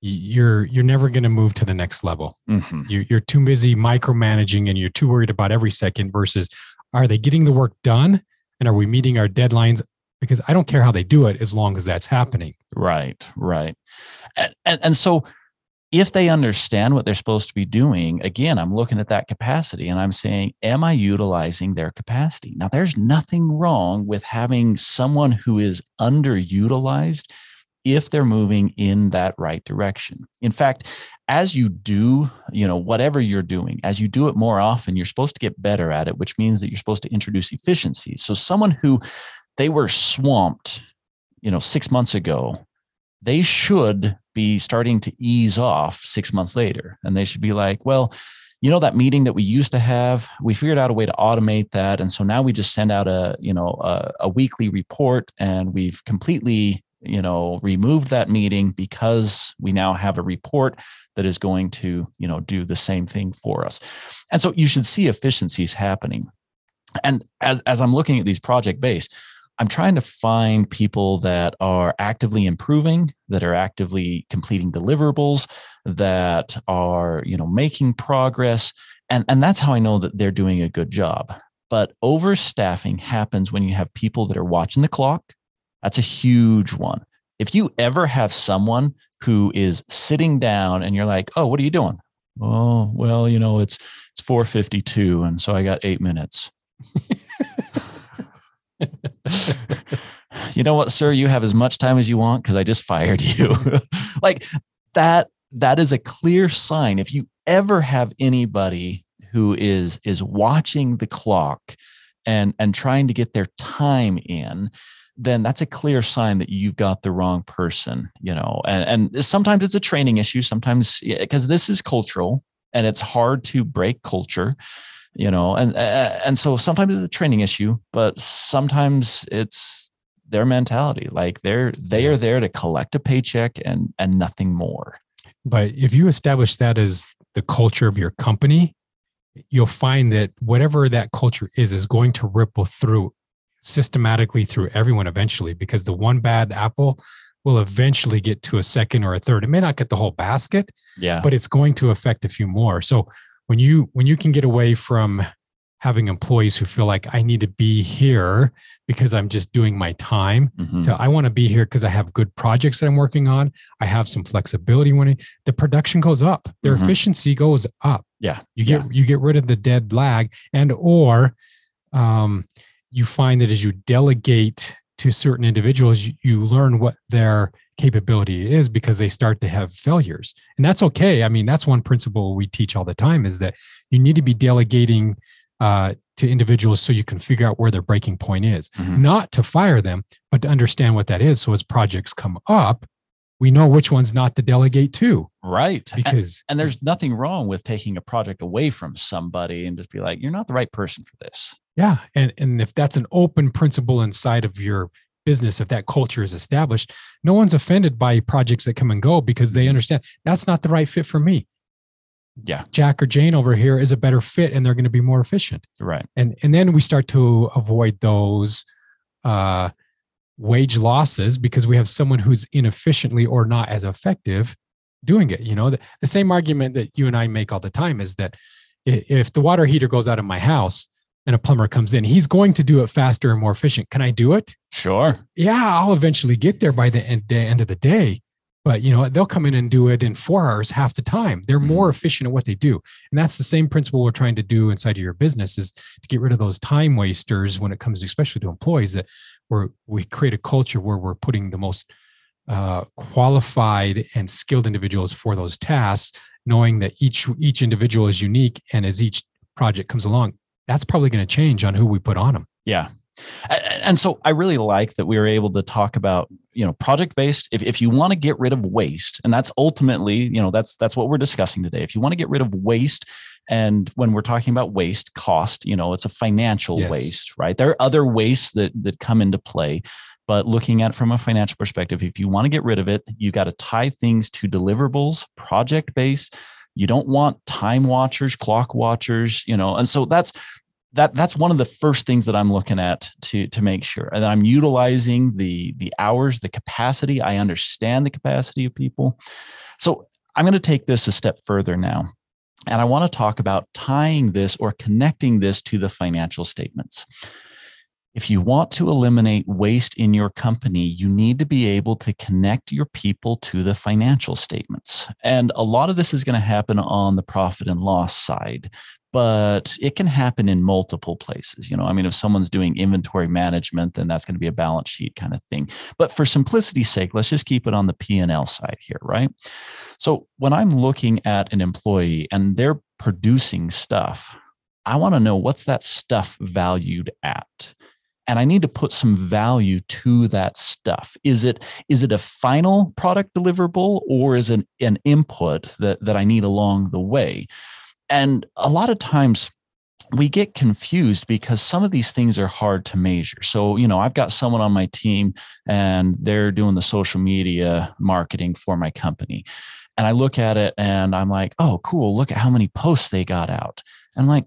you're 0.00 0.64
you're 0.64 0.82
never 0.82 1.08
going 1.08 1.22
to 1.22 1.28
move 1.28 1.54
to 1.54 1.64
the 1.64 1.74
next 1.74 2.02
level. 2.02 2.36
Mm-hmm. 2.50 2.82
You, 2.88 3.06
you're 3.08 3.20
too 3.20 3.44
busy 3.44 3.76
micromanaging 3.76 4.68
and 4.68 4.76
you're 4.76 4.88
too 4.88 5.08
worried 5.08 5.30
about 5.30 5.52
every 5.52 5.70
second 5.70 6.10
versus 6.10 6.48
are 6.92 7.06
they 7.06 7.18
getting 7.18 7.44
the 7.44 7.52
work 7.52 7.74
done 7.84 8.22
and 8.58 8.68
are 8.68 8.72
we 8.72 8.86
meeting 8.86 9.18
our 9.18 9.28
deadlines 9.28 9.82
because 10.22 10.40
I 10.46 10.52
don't 10.52 10.68
care 10.68 10.82
how 10.82 10.92
they 10.92 11.02
do 11.02 11.26
it 11.26 11.40
as 11.40 11.52
long 11.52 11.76
as 11.76 11.84
that's 11.84 12.06
happening. 12.06 12.54
Right, 12.76 13.26
right. 13.34 13.74
And, 14.36 14.54
and, 14.64 14.80
and, 14.80 14.96
so 14.96 15.24
if 15.90 16.12
they 16.12 16.28
understand 16.28 16.94
what 16.94 17.04
they're 17.04 17.16
supposed 17.16 17.48
to 17.48 17.54
be 17.54 17.64
doing, 17.64 18.22
again, 18.22 18.56
I'm 18.56 18.72
looking 18.72 19.00
at 19.00 19.08
that 19.08 19.26
capacity 19.26 19.88
and 19.88 19.98
I'm 19.98 20.12
saying, 20.12 20.52
am 20.62 20.84
I 20.84 20.92
utilizing 20.92 21.74
their 21.74 21.90
capacity? 21.90 22.54
Now, 22.56 22.68
there's 22.68 22.96
nothing 22.96 23.50
wrong 23.50 24.06
with 24.06 24.22
having 24.22 24.76
someone 24.76 25.32
who 25.32 25.58
is 25.58 25.82
underutilized 26.00 27.28
if 27.84 28.08
they're 28.08 28.24
moving 28.24 28.68
in 28.76 29.10
that 29.10 29.34
right 29.38 29.64
direction. 29.64 30.24
In 30.40 30.52
fact, 30.52 30.86
as 31.26 31.56
you 31.56 31.68
do, 31.68 32.30
you 32.52 32.68
know, 32.68 32.76
whatever 32.76 33.20
you're 33.20 33.42
doing, 33.42 33.80
as 33.82 34.00
you 34.00 34.06
do 34.06 34.28
it 34.28 34.36
more 34.36 34.60
often, 34.60 34.94
you're 34.94 35.04
supposed 35.04 35.34
to 35.34 35.40
get 35.40 35.60
better 35.60 35.90
at 35.90 36.06
it, 36.06 36.16
which 36.16 36.38
means 36.38 36.60
that 36.60 36.70
you're 36.70 36.78
supposed 36.78 37.02
to 37.02 37.12
introduce 37.12 37.50
efficiencies. 37.52 38.22
So 38.22 38.34
someone 38.34 38.70
who 38.70 39.00
they 39.56 39.68
were 39.68 39.88
swamped, 39.88 40.82
you 41.40 41.50
know, 41.50 41.58
six 41.58 41.90
months 41.90 42.14
ago. 42.14 42.66
They 43.22 43.42
should 43.42 44.16
be 44.34 44.58
starting 44.58 44.98
to 45.00 45.12
ease 45.18 45.58
off 45.58 46.00
six 46.00 46.32
months 46.32 46.56
later. 46.56 46.98
And 47.04 47.16
they 47.16 47.24
should 47.24 47.40
be 47.40 47.52
like, 47.52 47.84
well, 47.84 48.12
you 48.62 48.70
know 48.70 48.78
that 48.78 48.96
meeting 48.96 49.24
that 49.24 49.32
we 49.34 49.42
used 49.42 49.72
to 49.72 49.78
have 49.78 50.28
we 50.40 50.54
figured 50.54 50.78
out 50.78 50.90
a 50.90 50.94
way 50.94 51.04
to 51.04 51.12
automate 51.18 51.72
that 51.72 52.00
and 52.00 52.10
so 52.12 52.24
now 52.24 52.40
we 52.40 52.52
just 52.52 52.72
send 52.72 52.90
out 52.90 53.08
a 53.08 53.36
you 53.40 53.52
know 53.52 53.76
a, 53.82 54.12
a, 54.20 54.28
weekly 54.28 54.68
report 54.68 55.32
and 55.36 55.74
we've 55.74 56.02
completely 56.04 56.82
you 57.00 57.20
know 57.20 57.58
removed 57.62 58.08
that 58.08 58.30
meeting 58.30 58.70
because 58.70 59.52
we 59.60 59.72
now 59.72 59.92
have 59.92 60.16
a 60.16 60.22
report 60.22 60.78
that 61.16 61.26
is 61.26 61.38
going 61.38 61.70
to 61.70 62.06
you 62.18 62.28
know 62.28 62.38
do 62.38 62.64
the 62.64 62.76
same 62.76 63.04
thing 63.04 63.32
for 63.32 63.66
us 63.66 63.80
and 64.30 64.40
so 64.40 64.52
you 64.56 64.68
should 64.68 64.86
see 64.86 65.08
efficiencies 65.08 65.74
happening 65.74 66.24
and 67.02 67.24
as 67.40 67.60
as 67.62 67.80
i'm 67.80 67.92
looking 67.92 68.20
at 68.20 68.24
these 68.24 68.40
project 68.40 68.80
based 68.80 69.12
I'm 69.58 69.68
trying 69.68 69.94
to 69.94 70.00
find 70.00 70.68
people 70.68 71.18
that 71.18 71.54
are 71.60 71.94
actively 71.98 72.46
improving, 72.46 73.12
that 73.28 73.42
are 73.42 73.54
actively 73.54 74.26
completing 74.30 74.72
deliverables, 74.72 75.48
that 75.84 76.56
are, 76.66 77.22
you 77.26 77.36
know, 77.36 77.46
making 77.46 77.94
progress. 77.94 78.72
And, 79.10 79.24
and 79.28 79.42
that's 79.42 79.60
how 79.60 79.74
I 79.74 79.78
know 79.78 79.98
that 79.98 80.16
they're 80.16 80.30
doing 80.30 80.62
a 80.62 80.68
good 80.68 80.90
job. 80.90 81.32
But 81.70 81.92
overstaffing 82.02 83.00
happens 83.00 83.52
when 83.52 83.62
you 83.62 83.74
have 83.74 83.92
people 83.94 84.26
that 84.26 84.36
are 84.36 84.44
watching 84.44 84.82
the 84.82 84.88
clock. 84.88 85.34
That's 85.82 85.98
a 85.98 86.02
huge 86.02 86.72
one. 86.74 87.04
if 87.38 87.54
you 87.54 87.72
ever 87.78 88.06
have 88.06 88.32
someone 88.32 88.94
who 89.24 89.50
is 89.54 89.82
sitting 89.88 90.38
down 90.38 90.82
and 90.82 90.94
you're 90.94 91.04
like, 91.04 91.30
"Oh, 91.36 91.46
what 91.46 91.58
are 91.60 91.64
you 91.64 91.70
doing?" 91.70 91.98
"Oh, 92.40 92.90
well, 92.94 93.28
you 93.28 93.38
know, 93.38 93.60
it's 93.60 93.78
it's 94.12 94.22
4:52 94.26 95.26
and 95.26 95.40
so 95.40 95.54
I 95.54 95.62
got 95.64 95.80
8 95.82 96.00
minutes." 96.00 96.50
you 100.54 100.62
know 100.62 100.74
what, 100.74 100.92
sir? 100.92 101.12
You 101.12 101.28
have 101.28 101.44
as 101.44 101.54
much 101.54 101.78
time 101.78 101.98
as 101.98 102.08
you 102.08 102.18
want 102.18 102.42
because 102.42 102.56
I 102.56 102.64
just 102.64 102.82
fired 102.82 103.22
you. 103.22 103.54
like 104.22 104.46
that, 104.94 105.28
that 105.52 105.78
is 105.78 105.92
a 105.92 105.98
clear 105.98 106.48
sign. 106.48 106.98
If 106.98 107.12
you 107.12 107.28
ever 107.46 107.80
have 107.80 108.12
anybody 108.18 109.04
who 109.32 109.54
is 109.54 109.98
is 110.04 110.22
watching 110.22 110.98
the 110.98 111.06
clock 111.06 111.76
and 112.26 112.54
and 112.58 112.74
trying 112.74 113.08
to 113.08 113.14
get 113.14 113.32
their 113.32 113.46
time 113.58 114.18
in, 114.26 114.70
then 115.16 115.42
that's 115.42 115.60
a 115.60 115.66
clear 115.66 116.02
sign 116.02 116.38
that 116.38 116.48
you've 116.48 116.76
got 116.76 117.02
the 117.02 117.10
wrong 117.10 117.42
person, 117.42 118.10
you 118.20 118.34
know. 118.34 118.60
And 118.66 119.12
and 119.12 119.24
sometimes 119.24 119.64
it's 119.64 119.74
a 119.74 119.80
training 119.80 120.18
issue, 120.18 120.42
sometimes 120.42 121.00
because 121.00 121.48
this 121.48 121.68
is 121.68 121.82
cultural 121.82 122.44
and 122.72 122.86
it's 122.86 123.00
hard 123.00 123.44
to 123.44 123.64
break 123.64 124.02
culture 124.02 124.54
you 125.14 125.30
know 125.30 125.54
and 125.56 125.76
and 125.76 126.38
so 126.38 126.56
sometimes 126.56 126.94
it's 126.94 127.04
a 127.04 127.08
training 127.08 127.40
issue 127.40 127.76
but 127.92 128.18
sometimes 128.18 129.26
it's 129.30 129.92
their 130.32 130.46
mentality 130.46 131.08
like 131.12 131.40
they're 131.42 131.72
they 131.78 132.06
are 132.06 132.16
there 132.16 132.40
to 132.40 132.48
collect 132.48 132.94
a 132.94 133.00
paycheck 133.00 133.58
and 133.64 133.92
and 133.98 134.18
nothing 134.18 134.52
more. 134.52 134.98
But 135.44 135.72
if 135.72 135.92
you 135.92 136.08
establish 136.08 136.56
that 136.56 136.78
as 136.78 137.14
the 137.34 137.42
culture 137.42 137.86
of 137.86 137.98
your 137.98 138.10
company 138.10 138.74
you'll 139.50 139.66
find 139.66 140.12
that 140.12 140.30
whatever 140.40 140.88
that 140.88 141.10
culture 141.12 141.48
is 141.56 141.72
is 141.72 141.86
going 141.86 142.12
to 142.12 142.26
ripple 142.26 142.64
through 142.64 143.12
systematically 143.60 144.44
through 144.44 144.68
everyone 144.74 145.06
eventually 145.06 145.54
because 145.54 145.84
the 145.84 145.92
one 145.92 146.20
bad 146.20 146.52
apple 146.52 146.98
will 147.44 147.58
eventually 147.58 148.20
get 148.20 148.42
to 148.42 148.58
a 148.58 148.62
second 148.62 149.04
or 149.04 149.14
a 149.14 149.20
third. 149.20 149.42
It 149.42 149.48
may 149.48 149.60
not 149.60 149.76
get 149.76 149.88
the 149.88 149.96
whole 149.96 150.10
basket 150.12 150.70
yeah. 150.96 151.20
but 151.22 151.34
it's 151.34 151.48
going 151.48 151.74
to 151.74 151.90
affect 151.90 152.24
a 152.24 152.28
few 152.28 152.46
more. 152.46 152.80
So 152.80 153.08
when 153.52 153.58
you 153.58 153.90
when 153.92 154.06
you 154.06 154.16
can 154.16 154.32
get 154.32 154.44
away 154.44 154.74
from 154.74 155.22
having 155.80 156.08
employees 156.08 156.56
who 156.56 156.64
feel 156.64 156.86
like 156.86 157.06
I 157.12 157.20
need 157.20 157.40
to 157.40 157.46
be 157.46 157.82
here 157.82 158.50
because 158.86 159.12
I'm 159.12 159.28
just 159.28 159.52
doing 159.52 159.76
my 159.76 159.92
time 159.98 160.50
mm-hmm. 160.56 160.84
to 160.84 160.94
I 160.98 161.08
want 161.08 161.26
to 161.26 161.30
be 161.30 161.48
here 161.48 161.66
because 161.66 161.84
I 161.84 161.90
have 161.90 162.14
good 162.14 162.34
projects 162.34 162.80
that 162.80 162.86
I'm 162.86 162.96
working 162.96 163.28
on. 163.28 163.52
I 163.78 163.84
have 163.84 164.08
some 164.08 164.24
flexibility 164.24 164.94
when 164.94 165.08
it, 165.08 165.22
the 165.44 165.52
production 165.52 166.00
goes 166.00 166.22
up, 166.22 166.48
their 166.62 166.76
mm-hmm. 166.76 166.84
efficiency 166.84 167.34
goes 167.34 167.66
up. 167.82 168.06
Yeah. 168.20 168.40
You 168.54 168.64
get 168.64 168.84
yeah. 168.84 168.88
you 168.90 169.04
get 169.04 169.20
rid 169.20 169.36
of 169.36 169.46
the 169.46 169.56
dead 169.56 169.92
lag 169.92 170.32
and 170.54 170.72
or 170.72 171.34
um, 171.92 172.46
you 172.90 173.04
find 173.04 173.42
that 173.42 173.50
as 173.50 173.62
you 173.62 173.72
delegate 173.72 174.74
to 174.96 175.10
certain 175.10 175.44
individuals, 175.44 176.00
you, 176.06 176.14
you 176.22 176.46
learn 176.46 176.78
what 176.78 176.94
their 177.10 177.52
capability 177.82 178.54
is 178.54 178.68
because 178.68 178.98
they 178.98 179.08
start 179.08 179.40
to 179.40 179.48
have 179.48 179.72
failures. 179.72 180.34
And 180.56 180.64
that's 180.64 180.82
okay. 180.84 181.24
I 181.24 181.28
mean, 181.28 181.46
that's 181.46 181.66
one 181.66 181.82
principle 181.82 182.36
we 182.36 182.46
teach 182.46 182.76
all 182.76 182.84
the 182.84 182.94
time 182.94 183.26
is 183.26 183.40
that 183.40 183.54
you 183.90 183.98
need 183.98 184.14
to 184.14 184.22
be 184.22 184.34
delegating 184.34 185.16
uh, 185.58 185.94
to 186.16 186.30
individuals 186.30 186.80
so 186.80 186.92
you 186.92 187.02
can 187.02 187.18
figure 187.18 187.46
out 187.46 187.58
where 187.58 187.72
their 187.72 187.82
breaking 187.82 188.18
point 188.18 188.44
is, 188.44 188.70
mm-hmm. 188.70 189.02
not 189.02 189.32
to 189.32 189.42
fire 189.42 189.80
them, 189.80 190.04
but 190.30 190.40
to 190.42 190.48
understand 190.48 190.94
what 190.94 191.08
that 191.08 191.20
is. 191.20 191.40
So 191.40 191.52
as 191.52 191.64
projects 191.64 192.14
come 192.14 192.38
up, 192.46 192.86
we 193.40 193.50
know 193.50 193.66
which 193.66 193.90
ones 193.90 194.14
not 194.14 194.36
to 194.36 194.42
delegate 194.42 194.92
to. 194.92 195.28
Right. 195.42 195.90
Because 195.96 196.44
and, 196.48 196.52
and, 196.52 196.60
there's 196.60 196.80
nothing 196.82 197.12
wrong 197.12 197.48
with 197.48 197.64
taking 197.64 197.96
a 197.96 198.00
project 198.00 198.42
away 198.42 198.70
from 198.70 198.94
somebody 198.94 199.66
and 199.66 199.76
just 199.76 199.90
be 199.90 199.98
like, 199.98 200.22
you're 200.22 200.30
not 200.30 200.46
the 200.46 200.54
right 200.54 200.70
person 200.70 201.02
for 201.02 201.16
this. 201.20 201.56
Yeah. 201.76 201.98
And 202.14 202.32
and 202.38 202.62
if 202.62 202.72
that's 202.74 202.96
an 202.96 203.06
open 203.10 203.50
principle 203.50 204.02
inside 204.02 204.44
of 204.44 204.60
your 204.60 204.90
business, 205.24 205.60
if 205.60 205.68
that 205.68 205.86
culture 205.86 206.22
is 206.22 206.34
established, 206.34 206.92
no 207.22 207.34
one's 207.34 207.54
offended 207.54 207.98
by 207.98 208.20
projects 208.20 208.64
that 208.64 208.74
come 208.74 208.90
and 208.90 209.02
go 209.02 209.20
because 209.20 209.52
they 209.52 209.62
mm-hmm. 209.62 209.70
understand 209.70 210.04
that's 210.24 210.46
not 210.46 210.62
the 210.62 210.68
right 210.68 210.88
fit 210.88 211.06
for 211.06 211.18
me. 211.18 211.46
Yeah. 212.44 212.64
Jack 212.70 213.02
or 213.02 213.06
jane 213.06 213.34
over 213.34 213.54
here 213.54 213.78
is 213.78 213.92
a 213.92 213.96
better 213.96 214.20
fit 214.20 214.52
and 214.52 214.64
they're 214.64 214.74
going 214.74 214.84
to 214.84 214.90
be 214.90 215.00
more 215.00 215.20
efficient. 215.20 215.66
Right. 215.78 216.06
And 216.16 216.36
and 216.42 216.54
then 216.54 216.72
we 216.72 216.80
start 216.80 217.08
to 217.08 217.50
avoid 217.54 218.00
those 218.00 218.64
uh 219.24 219.70
wage 220.38 220.78
losses 220.78 221.38
because 221.38 221.66
we 221.66 221.76
have 221.76 221.88
someone 221.88 222.18
who's 222.18 222.46
inefficiently 222.52 223.26
or 223.26 223.44
not 223.44 223.68
as 223.68 223.84
effective 223.84 224.56
doing 225.04 225.30
it 225.30 225.40
you 225.40 225.54
know? 225.54 225.70
The, 225.70 225.78
the 226.00 226.06
same 226.06 226.32
argument 226.32 226.74
that 226.74 226.96
you 226.98 227.06
and 227.06 227.16
i 227.16 227.26
make 227.26 227.52
all 227.52 227.60
the 227.60 227.70
time 227.70 228.00
is 228.00 228.16
that 228.16 228.36
if 228.84 229.32
the 229.32 229.40
water 229.40 229.66
heater 229.66 229.88
goes 229.88 230.08
out 230.08 230.18
of 230.18 230.24
my 230.24 230.38
house 230.38 230.88
and 231.26 231.34
a 231.34 231.38
plumber 231.38 231.68
comes 231.68 231.94
in 231.94 232.04
he's 232.04 232.26
going 232.26 232.52
to 232.54 232.64
do 232.64 232.82
it 232.82 232.90
faster 232.90 233.30
and 233.30 233.40
more 233.40 233.52
efficient. 233.52 233.90
Can 233.90 234.02
i 234.02 234.10
do 234.10 234.32
it? 234.32 234.56
Sure. 234.70 235.20
Yeah 235.36 235.78
i'll 235.78 235.92
eventually 235.92 236.36
get 236.36 236.60
there 236.60 236.72
by 236.72 236.90
the 236.90 237.00
end, 237.00 237.24
the 237.28 237.36
end 237.36 237.60
of 237.60 237.68
the 237.68 237.76
day. 237.76 238.20
But 238.64 238.82
you 238.82 238.92
know 238.92 239.08
they'll 239.08 239.26
come 239.26 239.46
in 239.46 239.54
and 239.54 239.70
do 239.70 239.88
it 239.88 240.02
in 240.02 240.14
four 240.14 240.48
hours 240.48 240.70
half 240.70 240.94
the 240.94 241.02
time. 241.02 241.44
They're 241.46 241.58
more 241.58 241.86
mm-hmm. 241.86 241.96
efficient 241.96 242.28
at 242.28 242.32
what 242.32 242.44
they 242.44 242.54
do. 242.54 242.80
And 243.10 243.18
that's 243.18 243.38
the 243.38 243.44
same 243.44 243.68
principle 243.68 244.02
we're 244.02 244.12
trying 244.12 244.36
to 244.36 244.42
do 244.42 244.70
inside 244.70 244.96
of 244.96 245.02
your 245.02 245.14
business 245.14 245.58
is 245.58 245.72
to 245.72 246.08
get 246.08 246.20
rid 246.20 246.32
of 246.32 246.38
those 246.38 246.58
time 246.58 246.96
wasters 246.96 247.58
when 247.58 247.72
it 247.72 247.80
comes 247.80 248.02
especially 248.02 248.40
to 248.40 248.48
employees 248.48 248.92
that 248.92 249.06
where 249.48 249.70
we 249.86 250.04
create 250.04 250.34
a 250.34 250.38
culture 250.38 250.80
where 250.80 250.96
we're 250.96 251.14
putting 251.14 251.50
the 251.50 251.58
most 251.58 251.92
uh, 252.48 252.84
qualified 252.96 254.06
and 254.14 254.28
skilled 254.28 254.66
individuals 254.66 255.12
for 255.12 255.36
those 255.36 255.56
tasks 255.58 256.18
knowing 256.44 256.80
that 256.80 256.94
each 257.00 257.28
each 257.38 257.62
individual 257.62 258.08
is 258.08 258.20
unique 258.20 258.62
and 258.72 258.84
as 258.84 259.00
each 259.00 259.22
project 259.56 259.88
comes 259.88 260.04
along 260.04 260.34
that's 260.66 260.84
probably 260.84 261.10
going 261.10 261.24
to 261.24 261.34
change 261.34 261.64
on 261.64 261.74
who 261.74 261.86
we 261.86 261.98
put 261.98 262.16
on 262.16 262.34
them 262.34 262.46
yeah. 262.64 262.88
And 263.82 263.98
so 263.98 264.18
i 264.24 264.30
really 264.30 264.56
like 264.56 264.94
that 264.94 265.06
we 265.06 265.18
were 265.18 265.26
able 265.26 265.52
to 265.52 265.62
talk 265.62 265.96
about 265.96 266.28
you 266.54 266.64
know 266.64 266.72
project 266.72 267.14
based 267.14 267.48
if, 267.52 267.62
if 267.62 267.80
you 267.80 267.90
want 267.90 268.12
to 268.12 268.18
get 268.18 268.38
rid 268.38 268.52
of 268.52 268.64
waste 268.64 269.20
and 269.22 269.32
that's 269.32 269.52
ultimately 269.58 270.14
you 270.14 270.40
know 270.40 270.50
that's 270.50 270.76
that's 270.76 270.96
what 270.96 271.08
we're 271.08 271.18
discussing 271.18 271.62
today. 271.62 271.82
If 271.82 271.94
you 271.94 272.00
want 272.00 272.12
to 272.12 272.16
get 272.16 272.28
rid 272.30 272.40
of 272.40 272.54
waste 272.54 273.08
and 273.50 273.90
when 273.96 274.12
we're 274.12 274.22
talking 274.22 274.52
about 274.52 274.72
waste 274.72 275.12
cost 275.14 275.66
you 275.66 275.76
know 275.76 275.92
it's 275.92 276.06
a 276.06 276.08
financial 276.08 276.80
yes. 276.80 276.90
waste 276.90 277.34
right? 277.36 277.56
There 277.56 277.68
are 277.70 277.82
other 277.82 278.04
wastes 278.06 278.52
that 278.52 278.72
that 278.82 278.98
come 278.98 279.20
into 279.20 279.38
play 279.38 279.82
but 280.26 280.46
looking 280.46 280.80
at 280.80 280.94
from 280.94 281.12
a 281.12 281.18
financial 281.18 281.56
perspective 281.58 282.02
if 282.02 282.18
you 282.18 282.28
want 282.28 282.46
to 282.46 282.48
get 282.48 282.64
rid 282.64 282.78
of 282.78 282.88
it 282.88 283.02
you 283.18 283.30
got 283.30 283.44
to 283.44 283.52
tie 283.52 283.90
things 283.90 284.30
to 284.30 284.48
deliverables 284.48 285.26
project 285.36 285.94
based 285.94 286.36
you 286.74 286.86
don't 286.86 287.08
want 287.08 287.44
time 287.46 287.84
watchers 287.84 288.36
clock 288.36 288.74
watchers 288.74 289.44
you 289.46 289.56
know 289.56 289.76
and 289.76 289.88
so 289.88 290.04
that's 290.04 290.32
that 290.94 291.14
that's 291.14 291.36
one 291.36 291.50
of 291.50 291.58
the 291.58 291.64
first 291.64 292.06
things 292.06 292.26
that 292.26 292.36
I'm 292.36 292.50
looking 292.50 292.78
at 292.78 293.10
to 293.22 293.46
to 293.48 293.62
make 293.62 293.84
sure 293.84 294.10
that 294.12 294.22
I'm 294.22 294.44
utilizing 294.44 295.36
the 295.36 295.74
the 295.78 295.92
hours, 295.98 296.40
the 296.40 296.48
capacity. 296.48 297.20
I 297.20 297.38
understand 297.38 298.04
the 298.04 298.10
capacity 298.10 298.64
of 298.64 298.74
people. 298.74 299.18
So 299.78 300.06
I'm 300.36 300.44
going 300.44 300.52
to 300.52 300.60
take 300.60 300.86
this 300.86 301.06
a 301.08 301.12
step 301.12 301.38
further 301.44 301.76
now. 301.76 302.12
And 302.68 302.80
I 302.80 302.84
want 302.84 303.10
to 303.10 303.16
talk 303.16 303.40
about 303.40 303.68
tying 303.74 304.32
this 304.32 304.56
or 304.56 304.72
connecting 304.72 305.40
this 305.40 305.60
to 305.62 305.78
the 305.78 305.88
financial 305.88 306.44
statements. 306.44 307.04
If 308.14 308.28
you 308.28 308.40
want 308.40 308.70
to 308.72 308.88
eliminate 308.88 309.46
waste 309.48 309.96
in 309.96 310.12
your 310.12 310.28
company, 310.28 310.84
you 310.84 311.08
need 311.08 311.38
to 311.38 311.46
be 311.46 311.66
able 311.66 311.96
to 311.96 312.12
connect 312.14 312.70
your 312.70 312.86
people 312.86 313.36
to 313.38 313.62
the 313.62 313.74
financial 313.74 314.36
statements. 314.36 315.08
And 315.24 315.50
a 315.56 315.62
lot 315.62 315.88
of 315.88 315.96
this 315.96 316.12
is 316.12 316.22
going 316.22 316.34
to 316.34 316.40
happen 316.40 316.78
on 316.78 317.16
the 317.16 317.22
profit 317.22 317.68
and 317.68 317.80
loss 317.80 318.16
side 318.16 318.70
but 319.12 319.76
it 319.80 319.94
can 319.94 320.06
happen 320.06 320.48
in 320.48 320.62
multiple 320.62 321.16
places. 321.16 321.70
You 321.70 321.76
know 321.76 321.84
i 321.84 321.92
mean 321.92 322.06
if 322.06 322.14
someone's 322.14 322.50
doing 322.50 322.76
inventory 322.76 323.28
management 323.28 323.94
then 323.94 324.08
that's 324.08 324.24
going 324.24 324.34
to 324.34 324.40
be 324.40 324.46
a 324.46 324.52
balance 324.52 324.88
sheet 324.88 325.14
kind 325.16 325.34
of 325.34 325.42
thing. 325.50 325.68
But 325.98 326.10
for 326.10 326.24
simplicity's 326.24 326.90
sake 326.90 327.14
let's 327.14 327.28
just 327.28 327.46
keep 327.46 327.66
it 327.66 327.74
on 327.74 327.86
the 327.86 327.92
p&l 327.92 328.46
side 328.46 328.78
here 328.80 328.98
right? 329.02 329.30
So 329.98 330.26
when 330.38 330.52
i'm 330.52 330.70
looking 330.70 331.20
at 331.24 331.52
an 331.52 331.60
employee 331.60 332.26
and 332.32 332.56
they're 332.56 332.80
producing 332.98 333.70
stuff 333.70 334.36
i 334.86 334.96
want 334.96 335.14
to 335.14 335.20
know 335.20 335.36
what's 335.36 335.64
that 335.64 335.84
stuff 335.84 336.36
valued 336.40 337.10
at 337.22 337.74
and 338.26 338.38
i 338.38 338.44
need 338.44 338.62
to 338.62 338.68
put 338.68 338.92
some 338.92 339.16
value 339.16 339.80
to 339.80 340.28
that 340.28 340.56
stuff 340.56 341.16
is 341.24 341.44
it 341.44 341.64
is 341.88 342.02
it 342.02 342.12
a 342.12 342.18
final 342.18 342.92
product 342.96 343.34
deliverable 343.34 344.02
or 344.08 344.36
is 344.36 344.50
it 344.50 344.66
an 344.80 344.98
input 345.04 345.74
that 345.78 346.02
that 346.04 346.16
i 346.16 346.24
need 346.24 346.44
along 346.44 346.90
the 346.90 347.00
way 347.00 347.46
and 348.08 348.46
a 348.56 348.68
lot 348.68 348.90
of 348.90 348.98
times 348.98 349.50
we 350.12 350.28
get 350.28 350.54
confused 350.54 351.26
because 351.26 351.62
some 351.62 351.82
of 351.82 351.90
these 351.90 352.12
things 352.12 352.38
are 352.38 352.46
hard 352.46 352.84
to 352.86 352.98
measure. 352.98 353.42
So, 353.42 353.76
you 353.76 353.88
know, 353.88 353.98
I've 353.98 354.14
got 354.14 354.32
someone 354.32 354.60
on 354.60 354.72
my 354.72 354.86
team 354.92 355.32
and 355.66 356.16
they're 356.20 356.52
doing 356.52 356.74
the 356.74 356.82
social 356.82 357.20
media 357.20 357.94
marketing 357.98 358.54
for 358.54 358.76
my 358.76 358.90
company. 358.90 359.44
And 359.96 360.06
I 360.06 360.10
look 360.12 360.38
at 360.38 360.56
it 360.56 360.74
and 360.76 361.14
I'm 361.14 361.28
like, 361.28 361.54
oh, 361.58 361.80
cool. 361.82 362.16
Look 362.16 362.30
at 362.30 362.38
how 362.38 362.50
many 362.50 362.68
posts 362.68 363.08
they 363.08 363.24
got 363.24 363.50
out. 363.50 363.82
And 364.14 364.24
I'm 364.24 364.28
like, 364.28 364.44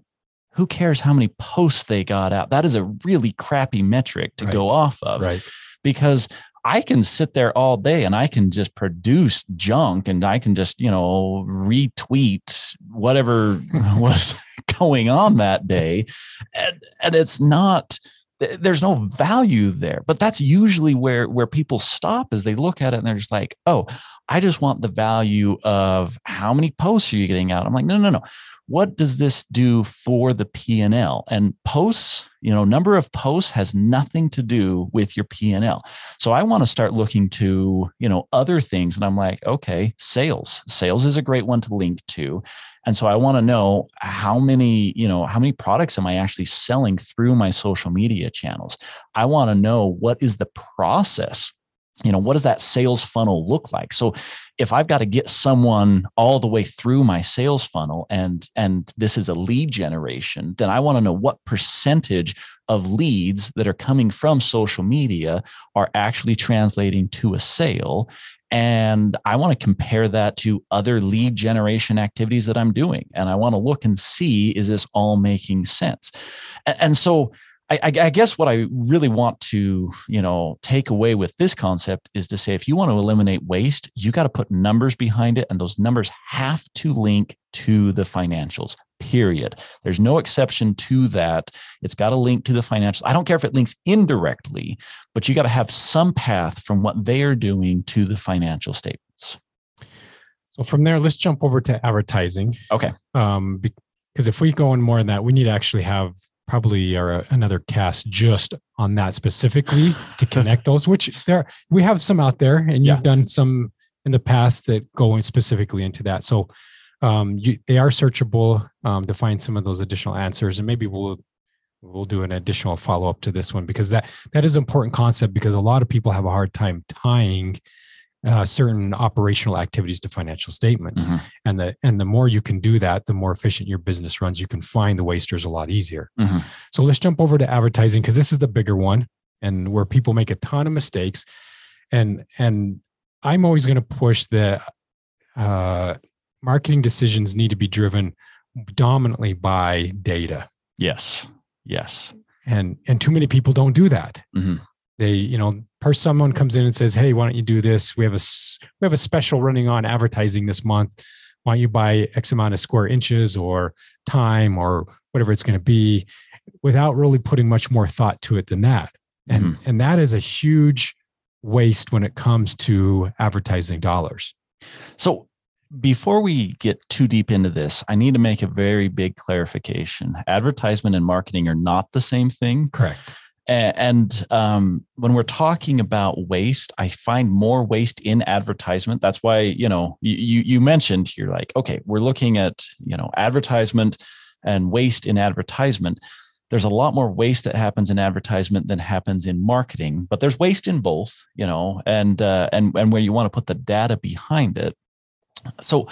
who 0.56 0.66
cares 0.66 1.00
how 1.00 1.12
many 1.12 1.28
posts 1.38 1.84
they 1.84 2.02
got 2.02 2.32
out? 2.32 2.50
That 2.50 2.64
is 2.64 2.74
a 2.74 2.84
really 3.04 3.32
crappy 3.32 3.82
metric 3.82 4.36
to 4.36 4.46
right. 4.46 4.52
go 4.52 4.68
off 4.68 4.98
of. 5.02 5.20
Right. 5.20 5.46
Because 5.84 6.28
I 6.64 6.80
can 6.80 7.02
sit 7.02 7.34
there 7.34 7.56
all 7.56 7.76
day 7.76 8.04
and 8.04 8.16
I 8.16 8.26
can 8.26 8.50
just 8.50 8.74
produce 8.74 9.44
junk 9.54 10.08
and 10.08 10.24
I 10.24 10.38
can 10.38 10.54
just, 10.54 10.80
you 10.80 10.90
know, 10.90 11.46
retweet 11.48 12.74
whatever 12.90 13.60
was 13.96 14.34
going 14.78 15.08
on 15.08 15.36
that 15.36 15.68
day. 15.68 16.06
And, 16.54 16.82
and 17.02 17.14
it's 17.14 17.40
not 17.40 17.98
there's 18.38 18.82
no 18.82 18.94
value 18.94 19.70
there. 19.70 20.02
But 20.06 20.18
that's 20.18 20.40
usually 20.40 20.94
where 20.94 21.28
where 21.28 21.46
people 21.46 21.78
stop 21.78 22.28
as 22.32 22.44
they 22.44 22.54
look 22.54 22.82
at 22.82 22.92
it 22.94 22.98
and 22.98 23.06
they're 23.06 23.14
just 23.14 23.32
like, 23.32 23.56
oh, 23.66 23.86
I 24.28 24.40
just 24.40 24.60
want 24.60 24.82
the 24.82 24.88
value 24.88 25.56
of 25.62 26.18
how 26.24 26.52
many 26.52 26.72
posts 26.72 27.12
are 27.12 27.16
you 27.16 27.26
getting 27.26 27.52
out? 27.52 27.66
I'm 27.66 27.74
like, 27.74 27.84
no, 27.84 27.96
no, 27.96 28.10
no. 28.10 28.22
What 28.68 28.96
does 28.96 29.18
this 29.18 29.44
do 29.44 29.84
for 29.84 30.32
the 30.32 30.44
p&l 30.44 31.24
and 31.28 31.54
posts 31.64 32.28
you 32.40 32.52
know 32.52 32.64
number 32.64 32.96
of 32.96 33.10
posts 33.12 33.52
has 33.52 33.74
nothing 33.74 34.28
to 34.30 34.42
do 34.42 34.88
with 34.92 35.16
your 35.16 35.24
p&l 35.24 35.82
so 36.18 36.32
i 36.32 36.42
want 36.42 36.62
to 36.62 36.66
start 36.66 36.92
looking 36.92 37.28
to 37.30 37.90
you 37.98 38.08
know 38.08 38.26
other 38.32 38.60
things 38.60 38.96
and 38.96 39.04
i'm 39.04 39.16
like 39.16 39.44
okay 39.46 39.94
sales. 39.98 40.62
Sales 40.66 41.04
is 41.04 41.16
a 41.16 41.22
great 41.22 41.46
one 41.46 41.60
to 41.60 41.74
link 41.74 42.04
to. 42.08 42.42
And 42.84 42.96
so 42.96 43.06
i 43.06 43.16
want 43.16 43.36
to 43.36 43.42
know 43.42 43.88
how 43.96 44.38
many 44.38 44.92
you 44.96 45.08
know 45.08 45.26
how 45.26 45.38
many 45.38 45.52
products 45.52 45.98
am 45.98 46.06
i 46.06 46.16
actually 46.16 46.44
selling 46.44 46.98
through 46.98 47.34
my 47.34 47.50
social 47.50 47.90
media 47.90 48.30
channels? 48.30 48.76
I 49.14 49.26
want 49.26 49.50
to 49.50 49.54
know 49.54 49.86
what 49.86 50.18
is 50.20 50.36
the 50.36 50.48
process 50.76 51.52
you 52.04 52.12
know 52.12 52.18
what 52.18 52.34
does 52.34 52.42
that 52.42 52.60
sales 52.60 53.04
funnel 53.04 53.48
look 53.48 53.72
like? 53.72 53.92
So 53.92 54.14
if 54.58 54.72
i've 54.72 54.86
got 54.86 54.98
to 54.98 55.06
get 55.06 55.28
someone 55.28 56.06
all 56.16 56.40
the 56.40 56.46
way 56.46 56.62
through 56.62 57.04
my 57.04 57.20
sales 57.20 57.66
funnel 57.66 58.06
and 58.10 58.48
and 58.56 58.92
this 58.96 59.18
is 59.18 59.28
a 59.28 59.34
lead 59.34 59.70
generation 59.70 60.54
then 60.58 60.70
i 60.70 60.80
want 60.80 60.96
to 60.96 61.00
know 61.00 61.12
what 61.12 61.44
percentage 61.44 62.34
of 62.68 62.90
leads 62.90 63.52
that 63.56 63.68
are 63.68 63.72
coming 63.72 64.10
from 64.10 64.40
social 64.40 64.84
media 64.84 65.42
are 65.74 65.90
actually 65.94 66.34
translating 66.34 67.08
to 67.08 67.34
a 67.34 67.40
sale. 67.40 68.08
And 68.50 69.16
i 69.24 69.36
want 69.36 69.58
to 69.58 69.64
compare 69.64 70.08
that 70.08 70.36
to 70.38 70.62
other 70.70 71.00
lead 71.00 71.34
generation 71.34 71.98
activities 71.98 72.46
that 72.46 72.56
i'm 72.56 72.72
doing. 72.72 73.08
And 73.14 73.28
i 73.28 73.34
want 73.34 73.54
to 73.54 73.60
look 73.60 73.84
and 73.84 73.98
see 73.98 74.50
is 74.50 74.68
this 74.68 74.86
all 74.94 75.16
making 75.16 75.64
sense? 75.64 76.12
And, 76.66 76.96
so 76.96 77.32
I, 77.68 77.80
I, 77.82 78.10
guess 78.10 78.38
what 78.38 78.48
I 78.48 78.66
really 78.70 79.08
want 79.08 79.40
to, 79.40 79.90
you 80.08 80.22
know, 80.22 80.56
take 80.62 80.88
away 80.88 81.16
with 81.16 81.36
this 81.36 81.52
concept 81.52 82.08
is 82.14 82.28
to 82.28 82.38
say, 82.38 82.54
if 82.54 82.68
you 82.68 82.76
want 82.76 82.90
to 82.90 82.96
eliminate 82.96 83.42
waste, 83.42 83.90
you 83.96 84.12
got 84.12 84.22
to 84.22 84.28
put 84.28 84.50
numbers 84.52 84.94
behind 84.94 85.36
it, 85.36 85.48
and 85.50 85.60
those 85.60 85.76
numbers 85.76 86.10
have 86.28 86.64
to 86.76 86.92
link 86.92 87.36
to 87.54 87.90
the 87.90 88.02
financials. 88.02 88.76
Period. 89.00 89.56
There's 89.82 89.98
no 89.98 90.18
exception 90.18 90.76
to 90.76 91.08
that. 91.08 91.50
It's 91.82 91.96
got 91.96 92.10
to 92.10 92.16
link 92.16 92.44
to 92.44 92.52
the 92.52 92.60
financials. 92.60 93.02
I 93.04 93.12
don't 93.12 93.24
care 93.24 93.36
if 93.36 93.44
it 93.44 93.54
links 93.54 93.74
indirectly, 93.84 94.78
but 95.12 95.28
you 95.28 95.34
got 95.34 95.42
to 95.42 95.48
have 95.48 95.70
some 95.70 96.14
path 96.14 96.62
from 96.62 96.82
what 96.82 97.04
they 97.04 97.24
are 97.24 97.34
doing 97.34 97.82
to 97.84 98.04
the 98.04 98.16
financial 98.16 98.74
statements. 98.74 99.38
So 100.52 100.62
from 100.62 100.84
there, 100.84 101.00
let's 101.00 101.16
jump 101.16 101.42
over 101.42 101.60
to 101.62 101.84
advertising. 101.84 102.56
Okay. 102.70 102.92
Um, 103.12 103.60
because 104.14 104.28
if 104.28 104.40
we 104.40 104.52
go 104.52 104.72
in 104.72 104.80
more 104.80 104.98
in 104.98 105.08
that, 105.08 105.24
we 105.24 105.32
need 105.32 105.44
to 105.44 105.50
actually 105.50 105.82
have 105.82 106.14
probably 106.46 106.96
are 106.96 107.12
a, 107.12 107.26
another 107.30 107.58
cast 107.60 108.08
just 108.08 108.54
on 108.78 108.94
that 108.94 109.14
specifically 109.14 109.92
to 110.18 110.26
connect 110.30 110.64
those 110.64 110.86
which 110.86 111.24
there 111.24 111.46
we 111.70 111.82
have 111.82 112.00
some 112.00 112.20
out 112.20 112.38
there 112.38 112.56
and 112.56 112.86
you've 112.86 112.96
yeah. 112.98 113.02
done 113.02 113.26
some 113.26 113.72
in 114.04 114.12
the 114.12 114.18
past 114.18 114.66
that 114.66 114.90
go 114.92 115.16
in 115.16 115.22
specifically 115.22 115.82
into 115.82 116.02
that 116.02 116.24
so 116.24 116.48
um, 117.02 117.36
you, 117.36 117.58
they 117.66 117.76
are 117.76 117.90
searchable 117.90 118.66
um, 118.84 119.04
to 119.04 119.12
find 119.12 119.40
some 119.40 119.56
of 119.56 119.64
those 119.64 119.80
additional 119.80 120.16
answers 120.16 120.58
and 120.58 120.66
maybe 120.66 120.86
we'll 120.86 121.18
we'll 121.82 122.04
do 122.04 122.22
an 122.22 122.32
additional 122.32 122.76
follow-up 122.76 123.20
to 123.20 123.30
this 123.30 123.52
one 123.52 123.66
because 123.66 123.90
that 123.90 124.06
that 124.32 124.44
is 124.44 124.56
an 124.56 124.62
important 124.62 124.94
concept 124.94 125.34
because 125.34 125.54
a 125.54 125.60
lot 125.60 125.82
of 125.82 125.88
people 125.88 126.12
have 126.12 126.24
a 126.24 126.30
hard 126.30 126.52
time 126.52 126.84
tying 126.88 127.58
uh, 128.26 128.44
certain 128.44 128.92
operational 128.92 129.56
activities 129.56 130.00
to 130.00 130.08
financial 130.08 130.52
statements. 130.52 131.04
Mm-hmm. 131.04 131.16
and 131.44 131.60
the 131.60 131.76
and 131.82 132.00
the 132.00 132.04
more 132.04 132.28
you 132.28 132.42
can 132.42 132.60
do 132.60 132.78
that 132.78 133.06
the 133.06 133.14
more 133.14 133.30
efficient 133.30 133.68
your 133.68 133.78
business 133.78 134.20
runs. 134.20 134.40
You 134.40 134.48
can 134.48 134.60
find 134.60 134.98
the 134.98 135.04
wasters 135.04 135.44
a 135.44 135.48
lot 135.48 135.70
easier. 135.70 136.10
Mm-hmm. 136.18 136.38
so 136.72 136.82
let's 136.82 136.98
jump 136.98 137.20
over 137.20 137.38
to 137.38 137.48
advertising 137.48 138.02
because 138.02 138.16
this 138.16 138.32
is 138.32 138.38
the 138.38 138.48
bigger 138.48 138.76
one 138.76 139.06
and 139.42 139.68
where 139.68 139.84
people 139.84 140.12
make 140.12 140.30
a 140.30 140.36
ton 140.36 140.66
of 140.66 140.72
mistakes. 140.72 141.24
And 141.92 142.24
and 142.38 142.80
i'm 143.22 143.44
always 143.44 143.64
going 143.64 143.76
to 143.76 143.82
push 143.82 144.24
that 144.28 144.62
uh, 145.36 145.94
marketing 146.42 146.82
decisions 146.82 147.34
need 147.34 147.50
to 147.50 147.56
be 147.56 147.68
driven 147.68 148.14
dominantly 148.74 149.34
by 149.34 149.92
data. 150.02 150.48
Yes. 150.78 151.28
Yes. 151.64 152.14
And 152.46 152.78
and 152.86 153.00
too 153.00 153.10
many 153.10 153.26
people 153.26 153.52
don't 153.52 153.72
do 153.72 153.88
that. 153.88 154.22
Mm-hmm. 154.36 154.56
they 154.98 155.12
you 155.12 155.38
know 155.38 155.62
or 155.86 155.94
someone 155.94 156.32
comes 156.32 156.56
in 156.56 156.64
and 156.64 156.74
says, 156.74 156.94
"Hey, 156.94 157.12
why 157.12 157.26
don't 157.26 157.36
you 157.36 157.42
do 157.42 157.62
this? 157.62 157.96
We 157.96 158.04
have 158.04 158.12
a 158.12 158.20
we 158.80 158.86
have 158.86 158.92
a 158.92 158.96
special 158.96 159.40
running 159.40 159.68
on 159.68 159.84
advertising 159.84 160.46
this 160.46 160.64
month. 160.64 161.04
Why 161.44 161.52
don't 161.52 161.60
you 161.60 161.68
buy 161.68 162.08
X 162.16 162.32
amount 162.32 162.54
of 162.54 162.60
square 162.60 162.88
inches 162.88 163.36
or 163.36 163.72
time 164.04 164.58
or 164.58 164.86
whatever 165.12 165.30
it's 165.30 165.44
going 165.44 165.58
to 165.58 165.64
be?" 165.64 166.06
Without 166.62 166.96
really 166.96 167.18
putting 167.18 167.48
much 167.48 167.70
more 167.70 167.86
thought 167.86 168.20
to 168.22 168.36
it 168.36 168.48
than 168.48 168.62
that, 168.62 168.96
and 169.28 169.44
mm-hmm. 169.44 169.68
and 169.68 169.80
that 169.80 170.00
is 170.00 170.12
a 170.12 170.18
huge 170.18 170.96
waste 171.42 171.92
when 171.92 172.02
it 172.02 172.16
comes 172.16 172.56
to 172.56 173.12
advertising 173.20 173.78
dollars. 173.78 174.34
So 174.96 175.28
before 175.80 176.20
we 176.20 176.54
get 176.54 176.80
too 176.88 177.06
deep 177.06 177.30
into 177.30 177.50
this, 177.50 177.84
I 177.88 177.94
need 177.94 178.14
to 178.14 178.20
make 178.20 178.42
a 178.42 178.46
very 178.48 178.88
big 178.88 179.14
clarification. 179.14 180.16
Advertisement 180.26 180.96
and 180.96 181.04
marketing 181.04 181.46
are 181.48 181.54
not 181.54 181.92
the 181.92 182.00
same 182.00 182.30
thing. 182.30 182.70
Correct. 182.70 183.16
And 183.48 184.26
um, 184.30 184.84
when 184.96 185.14
we're 185.14 185.22
talking 185.22 185.78
about 185.78 186.26
waste, 186.26 186.72
I 186.78 186.88
find 186.88 187.30
more 187.30 187.64
waste 187.64 188.00
in 188.00 188.22
advertisement. 188.22 189.00
That's 189.00 189.22
why 189.22 189.40
you 189.40 189.68
know 189.68 189.98
you 190.00 190.40
you 190.40 190.60
mentioned 190.60 191.16
you're 191.16 191.30
like, 191.30 191.52
okay, 191.54 191.80
we're 191.84 192.00
looking 192.00 192.38
at 192.38 192.64
you 192.84 192.96
know 192.96 193.10
advertisement 193.16 193.98
and 194.44 194.70
waste 194.70 195.06
in 195.06 195.16
advertisement. 195.16 196.00
There's 196.50 196.64
a 196.64 196.68
lot 196.68 196.94
more 196.94 197.10
waste 197.10 197.44
that 197.44 197.56
happens 197.56 197.90
in 197.90 197.98
advertisement 197.98 198.68
than 198.68 198.78
happens 198.78 199.26
in 199.26 199.44
marketing, 199.44 200.06
but 200.08 200.20
there's 200.20 200.38
waste 200.38 200.68
in 200.68 200.80
both, 200.80 201.24
you 201.34 201.46
know, 201.46 201.82
and 201.86 202.20
uh, 202.20 202.48
and 202.52 202.76
and 202.76 202.92
where 202.92 203.02
you 203.02 203.12
want 203.12 203.26
to 203.26 203.36
put 203.36 203.46
the 203.46 203.54
data 203.54 203.96
behind 203.96 204.58
it. 204.58 204.76
So 205.60 205.88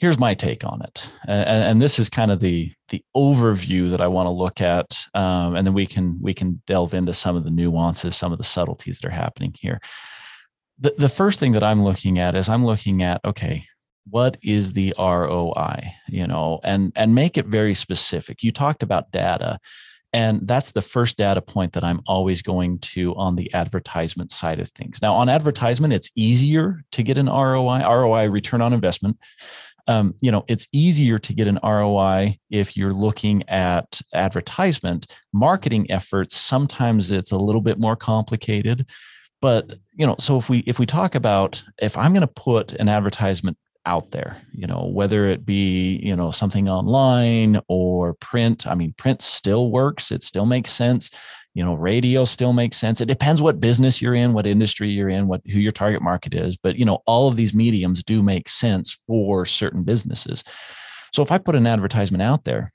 here's 0.00 0.18
my 0.18 0.32
take 0.32 0.64
on 0.64 0.80
it. 0.82 1.08
And, 1.28 1.64
and, 1.64 1.82
this 1.82 1.98
is 1.98 2.08
kind 2.08 2.30
of 2.30 2.40
the 2.40 2.72
the 2.88 3.04
overview 3.14 3.90
that 3.90 4.00
i 4.00 4.08
want 4.08 4.26
to 4.26 4.30
look 4.30 4.60
at 4.60 4.98
um, 5.14 5.54
and 5.54 5.64
then 5.64 5.74
we 5.74 5.86
can 5.86 6.18
we 6.20 6.34
can 6.34 6.60
delve 6.66 6.94
into 6.94 7.12
some 7.12 7.36
of 7.36 7.44
the 7.44 7.50
nuances 7.50 8.16
some 8.16 8.32
of 8.32 8.38
the 8.38 8.44
subtleties 8.44 8.98
that 8.98 9.08
are 9.08 9.12
happening 9.12 9.54
here. 9.56 9.80
The, 10.78 10.94
the 10.98 11.08
first 11.08 11.38
thing 11.38 11.52
that 11.52 11.62
i'm 11.62 11.84
looking 11.84 12.18
at 12.18 12.34
is 12.34 12.48
i'm 12.48 12.66
looking 12.66 13.02
at 13.02 13.20
okay 13.24 13.64
what 14.08 14.38
is 14.42 14.72
the 14.72 14.92
roi 14.98 15.92
you 16.08 16.26
know 16.26 16.58
and 16.64 16.92
and 16.96 17.14
make 17.14 17.36
it 17.36 17.46
very 17.46 17.74
specific. 17.74 18.42
You 18.42 18.50
talked 18.50 18.82
about 18.82 19.12
data 19.12 19.58
and 20.12 20.46
that's 20.46 20.72
the 20.72 20.82
first 20.82 21.16
data 21.16 21.40
point 21.40 21.72
that 21.74 21.84
I'm 21.84 22.00
always 22.06 22.42
going 22.42 22.80
to 22.80 23.14
on 23.14 23.36
the 23.36 23.52
advertisement 23.54 24.32
side 24.32 24.58
of 24.58 24.68
things. 24.68 25.00
Now, 25.00 25.14
on 25.14 25.28
advertisement, 25.28 25.92
it's 25.92 26.10
easier 26.16 26.80
to 26.92 27.02
get 27.04 27.16
an 27.16 27.26
ROI, 27.26 27.82
ROI 27.88 28.28
return 28.28 28.60
on 28.60 28.72
investment 28.72 29.18
um, 29.90 30.14
you 30.20 30.30
know 30.30 30.44
it's 30.46 30.68
easier 30.72 31.18
to 31.18 31.34
get 31.34 31.48
an 31.48 31.58
roi 31.64 32.38
if 32.48 32.76
you're 32.76 32.92
looking 32.92 33.48
at 33.48 34.00
advertisement. 34.14 35.06
Marketing 35.32 35.90
efforts 35.90 36.36
sometimes 36.36 37.10
it's 37.10 37.32
a 37.32 37.38
little 37.38 37.60
bit 37.60 37.78
more 37.78 37.96
complicated. 37.96 38.88
But 39.40 39.74
you 39.94 40.06
know 40.06 40.16
so 40.18 40.38
if 40.38 40.48
we 40.48 40.58
if 40.60 40.78
we 40.78 40.86
talk 40.86 41.14
about 41.14 41.62
if 41.80 41.96
i'm 41.96 42.12
going 42.12 42.20
to 42.20 42.26
put 42.26 42.72
an 42.72 42.88
advertisement 42.88 43.56
out 43.86 44.10
there 44.10 44.36
you 44.52 44.66
know 44.66 44.90
whether 44.92 45.26
it 45.26 45.46
be 45.46 45.96
you 46.02 46.14
know 46.14 46.30
something 46.30 46.68
online 46.68 47.60
or 47.68 48.12
print 48.14 48.66
i 48.66 48.74
mean 48.74 48.94
print 48.98 49.22
still 49.22 49.70
works. 49.70 50.12
It 50.12 50.22
still 50.22 50.46
makes 50.46 50.70
sense 50.70 51.10
you 51.54 51.64
know 51.64 51.74
radio 51.74 52.24
still 52.24 52.52
makes 52.52 52.76
sense. 52.76 53.00
It 53.00 53.06
depends 53.06 53.42
what 53.42 53.60
business 53.60 54.00
you're 54.00 54.14
in 54.14 54.32
what 54.32 54.46
industry 54.46 54.88
you're 54.88 55.08
in 55.08 55.26
what 55.26 55.42
who 55.46 55.58
your 55.58 55.72
target 55.72 56.02
market 56.02 56.34
is 56.34 56.56
but 56.56 56.76
you 56.76 56.84
know 56.84 57.02
all 57.06 57.28
of 57.28 57.36
these 57.36 57.54
mediums 57.54 58.02
do 58.02 58.22
make 58.22 58.48
sense 58.48 58.96
for 59.06 59.44
certain 59.44 59.82
businesses. 59.82 60.44
So 61.12 61.22
if 61.22 61.32
i 61.32 61.38
put 61.38 61.56
an 61.56 61.66
advertisement 61.66 62.22
out 62.22 62.44
there 62.44 62.72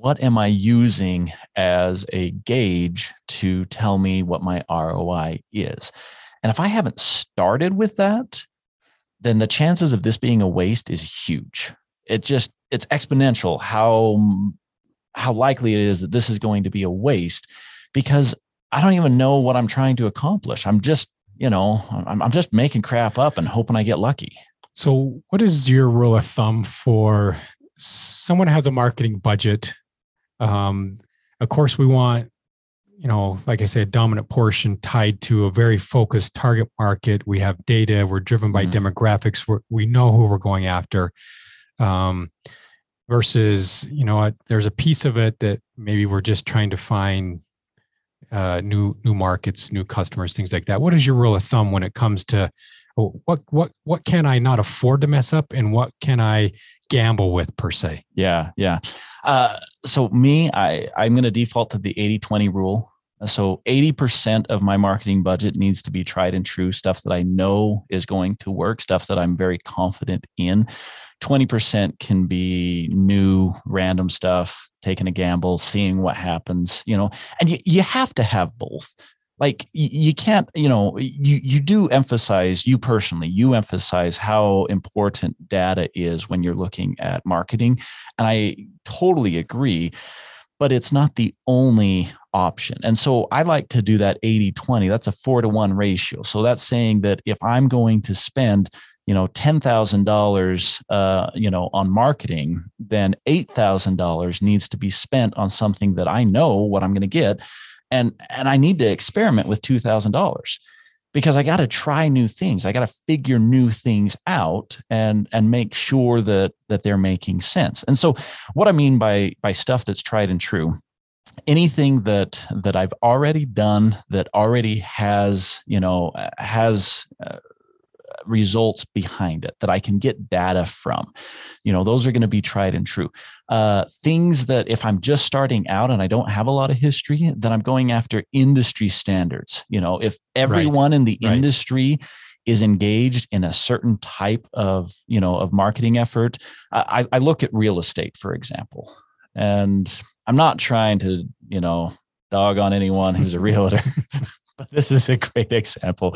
what 0.00 0.20
am 0.22 0.38
i 0.38 0.46
using 0.46 1.30
as 1.54 2.06
a 2.12 2.30
gauge 2.30 3.12
to 3.28 3.64
tell 3.66 3.98
me 3.98 4.22
what 4.22 4.42
my 4.42 4.64
roi 4.70 5.40
is? 5.52 5.92
And 6.42 6.50
if 6.50 6.60
i 6.60 6.66
haven't 6.66 7.00
started 7.00 7.76
with 7.76 7.96
that 7.96 8.44
then 9.20 9.38
the 9.38 9.46
chances 9.46 9.92
of 9.92 10.02
this 10.02 10.16
being 10.16 10.42
a 10.42 10.48
waste 10.48 10.90
is 10.90 11.26
huge. 11.26 11.74
It 12.06 12.22
just 12.22 12.52
it's 12.70 12.86
exponential 12.86 13.60
how 13.60 14.18
how 15.14 15.32
likely 15.32 15.74
it 15.74 15.80
is 15.80 16.00
that 16.00 16.12
this 16.12 16.30
is 16.30 16.38
going 16.38 16.62
to 16.64 16.70
be 16.70 16.82
a 16.82 16.90
waste 16.90 17.46
because 17.92 18.34
I 18.72 18.80
don't 18.80 18.94
even 18.94 19.16
know 19.16 19.36
what 19.36 19.56
I'm 19.56 19.66
trying 19.66 19.96
to 19.96 20.06
accomplish. 20.06 20.66
I'm 20.66 20.80
just, 20.80 21.08
you 21.36 21.50
know, 21.50 21.82
I'm, 21.90 22.22
I'm 22.22 22.30
just 22.30 22.52
making 22.52 22.82
crap 22.82 23.18
up 23.18 23.38
and 23.38 23.48
hoping 23.48 23.76
I 23.76 23.82
get 23.82 23.98
lucky. 23.98 24.32
So, 24.72 25.22
what 25.30 25.42
is 25.42 25.68
your 25.68 25.88
rule 25.88 26.16
of 26.16 26.26
thumb 26.26 26.64
for 26.64 27.36
someone 27.76 28.48
has 28.48 28.66
a 28.66 28.70
marketing 28.70 29.18
budget? 29.18 29.74
Um, 30.40 30.98
of 31.40 31.48
course, 31.48 31.78
we 31.78 31.86
want, 31.86 32.30
you 32.98 33.08
know, 33.08 33.38
like 33.46 33.62
I 33.62 33.64
said, 33.64 33.90
dominant 33.90 34.28
portion 34.28 34.78
tied 34.80 35.20
to 35.22 35.46
a 35.46 35.50
very 35.50 35.78
focused 35.78 36.34
target 36.34 36.68
market. 36.78 37.26
We 37.26 37.38
have 37.40 37.64
data. 37.64 38.06
We're 38.06 38.20
driven 38.20 38.52
by 38.52 38.66
mm-hmm. 38.66 38.86
demographics. 38.86 39.48
We're, 39.48 39.60
we 39.70 39.86
know 39.86 40.12
who 40.12 40.26
we're 40.26 40.38
going 40.38 40.66
after. 40.66 41.12
Um, 41.78 42.30
versus, 43.08 43.88
you 43.90 44.04
know, 44.04 44.32
there's 44.48 44.66
a 44.66 44.70
piece 44.70 45.04
of 45.04 45.16
it 45.16 45.38
that 45.38 45.60
maybe 45.76 46.06
we're 46.06 46.20
just 46.20 46.44
trying 46.46 46.70
to 46.70 46.76
find 46.76 47.40
uh, 48.30 48.60
new 48.62 48.96
new 49.04 49.14
markets, 49.14 49.72
new 49.72 49.84
customers, 49.84 50.34
things 50.34 50.52
like 50.52 50.66
that. 50.66 50.80
What 50.80 50.94
is 50.94 51.06
your 51.06 51.16
rule 51.16 51.34
of 51.34 51.42
thumb 51.42 51.72
when 51.72 51.82
it 51.82 51.94
comes 51.94 52.24
to 52.26 52.50
oh, 52.96 53.20
what 53.24 53.40
what 53.50 53.72
what 53.84 54.04
can 54.04 54.26
I 54.26 54.38
not 54.38 54.58
afford 54.58 55.00
to 55.02 55.06
mess 55.06 55.32
up, 55.32 55.52
and 55.52 55.72
what 55.72 55.92
can 56.00 56.20
I 56.20 56.52
gamble 56.90 57.32
with 57.32 57.56
per 57.56 57.70
se? 57.70 58.04
Yeah, 58.14 58.50
yeah. 58.56 58.80
Uh, 59.24 59.56
so 59.84 60.08
me, 60.08 60.50
I 60.52 60.88
I'm 60.96 61.14
going 61.14 61.24
to 61.24 61.30
default 61.30 61.70
to 61.70 61.78
the 61.78 61.94
80-20 61.94 62.52
rule. 62.52 62.92
So 63.26 63.62
80% 63.66 64.46
of 64.46 64.62
my 64.62 64.76
marketing 64.76 65.24
budget 65.24 65.56
needs 65.56 65.82
to 65.82 65.90
be 65.90 66.04
tried 66.04 66.34
and 66.34 66.46
true 66.46 66.70
stuff 66.70 67.02
that 67.02 67.12
I 67.12 67.24
know 67.24 67.84
is 67.90 68.06
going 68.06 68.36
to 68.36 68.50
work, 68.52 68.80
stuff 68.80 69.08
that 69.08 69.18
I'm 69.18 69.36
very 69.36 69.58
confident 69.58 70.28
in. 70.36 70.68
20% 71.20 71.98
can 71.98 72.26
be 72.26 72.88
new, 72.92 73.52
random 73.66 74.08
stuff, 74.08 74.68
taking 74.82 75.06
a 75.06 75.12
gamble, 75.12 75.58
seeing 75.58 75.98
what 75.98 76.16
happens, 76.16 76.82
you 76.86 76.96
know, 76.96 77.10
and 77.40 77.50
you, 77.50 77.58
you 77.64 77.82
have 77.82 78.14
to 78.14 78.22
have 78.22 78.56
both. 78.58 78.94
Like 79.40 79.66
you 79.72 80.14
can't, 80.14 80.50
you 80.54 80.68
know, 80.68 80.98
you, 80.98 81.40
you 81.42 81.60
do 81.60 81.86
emphasize, 81.88 82.66
you 82.66 82.76
personally, 82.76 83.28
you 83.28 83.54
emphasize 83.54 84.16
how 84.16 84.64
important 84.64 85.48
data 85.48 85.88
is 85.94 86.28
when 86.28 86.42
you're 86.42 86.54
looking 86.54 86.96
at 86.98 87.24
marketing. 87.24 87.78
And 88.18 88.26
I 88.26 88.56
totally 88.84 89.38
agree 89.38 89.92
but 90.58 90.72
it's 90.72 90.92
not 90.92 91.14
the 91.14 91.34
only 91.46 92.08
option. 92.32 92.78
And 92.82 92.98
so 92.98 93.28
I 93.30 93.42
like 93.42 93.68
to 93.70 93.82
do 93.82 93.98
that 93.98 94.18
80 94.22 94.52
20. 94.52 94.88
That's 94.88 95.06
a 95.06 95.12
four 95.12 95.40
to 95.40 95.48
one 95.48 95.72
ratio. 95.72 96.22
So 96.22 96.42
that's 96.42 96.62
saying 96.62 97.02
that 97.02 97.22
if 97.24 97.42
I'm 97.42 97.68
going 97.68 98.02
to 98.02 98.14
spend 98.14 98.70
you 99.08 99.14
know 99.14 99.26
$10,000 99.28 100.82
uh, 100.90 101.30
you 101.34 101.50
know 101.50 101.70
on 101.72 101.90
marketing 101.90 102.62
then 102.78 103.16
$8,000 103.26 104.42
needs 104.42 104.68
to 104.68 104.76
be 104.76 104.90
spent 104.90 105.34
on 105.36 105.48
something 105.48 105.94
that 105.94 106.06
I 106.06 106.24
know 106.24 106.56
what 106.56 106.82
I'm 106.82 106.92
going 106.92 107.00
to 107.00 107.06
get 107.06 107.40
and 107.90 108.12
and 108.28 108.48
I 108.48 108.58
need 108.58 108.78
to 108.80 108.84
experiment 108.84 109.48
with 109.48 109.62
$2,000 109.62 110.58
because 111.14 111.36
I 111.38 111.42
got 111.42 111.56
to 111.56 111.66
try 111.66 112.08
new 112.08 112.28
things. 112.28 112.66
I 112.66 112.72
got 112.72 112.86
to 112.86 112.94
figure 113.06 113.38
new 113.38 113.70
things 113.70 114.14
out 114.26 114.78
and 114.90 115.26
and 115.32 115.50
make 115.50 115.74
sure 115.74 116.20
that 116.20 116.52
that 116.68 116.82
they're 116.82 116.98
making 116.98 117.40
sense. 117.40 117.82
And 117.84 117.96
so 117.96 118.14
what 118.52 118.68
I 118.68 118.72
mean 118.72 118.98
by 118.98 119.32
by 119.40 119.52
stuff 119.52 119.86
that's 119.86 120.02
tried 120.02 120.28
and 120.28 120.40
true 120.40 120.76
anything 121.46 122.02
that 122.02 122.46
that 122.50 122.76
I've 122.76 122.92
already 123.02 123.46
done 123.46 123.96
that 124.10 124.28
already 124.34 124.80
has, 124.80 125.62
you 125.66 125.80
know, 125.80 126.12
has 126.38 127.06
uh, 127.24 127.38
results 128.28 128.84
behind 128.84 129.44
it 129.44 129.54
that 129.60 129.70
I 129.70 129.80
can 129.80 129.98
get 129.98 130.28
data 130.28 130.66
from. 130.66 131.12
You 131.64 131.72
know, 131.72 131.84
those 131.84 132.06
are 132.06 132.12
going 132.12 132.22
to 132.22 132.28
be 132.28 132.42
tried 132.42 132.74
and 132.74 132.86
true. 132.86 133.10
Uh, 133.48 133.84
things 134.02 134.46
that 134.46 134.68
if 134.68 134.84
I'm 134.84 135.00
just 135.00 135.24
starting 135.24 135.66
out 135.68 135.90
and 135.90 136.02
I 136.02 136.06
don't 136.06 136.30
have 136.30 136.46
a 136.46 136.52
lot 136.52 136.70
of 136.70 136.76
history, 136.76 137.32
then 137.36 137.52
I'm 137.52 137.60
going 137.60 137.92
after 137.92 138.24
industry 138.32 138.88
standards. 138.88 139.64
You 139.68 139.80
know, 139.80 139.98
if 139.98 140.18
everyone 140.34 140.90
right. 140.90 140.96
in 140.96 141.04
the 141.04 141.18
right. 141.22 141.32
industry 141.32 141.98
is 142.48 142.62
engaged 142.62 143.28
in 143.30 143.44
a 143.44 143.52
certain 143.52 143.98
type 143.98 144.46
of 144.54 144.90
you 145.06 145.20
know 145.20 145.36
of 145.36 145.52
marketing 145.52 145.98
effort 145.98 146.38
I, 146.72 147.06
I 147.12 147.18
look 147.18 147.42
at 147.42 147.50
real 147.52 147.78
estate 147.78 148.16
for 148.16 148.32
example 148.32 148.90
and 149.34 150.02
i'm 150.26 150.36
not 150.36 150.58
trying 150.58 150.98
to 151.00 151.24
you 151.46 151.60
know 151.60 151.92
dog 152.30 152.56
on 152.56 152.72
anyone 152.72 153.14
who's 153.14 153.34
a 153.34 153.40
realtor 153.48 153.82
but 154.56 154.70
this 154.70 154.90
is 154.90 155.10
a 155.10 155.18
great 155.18 155.52
example 155.52 156.14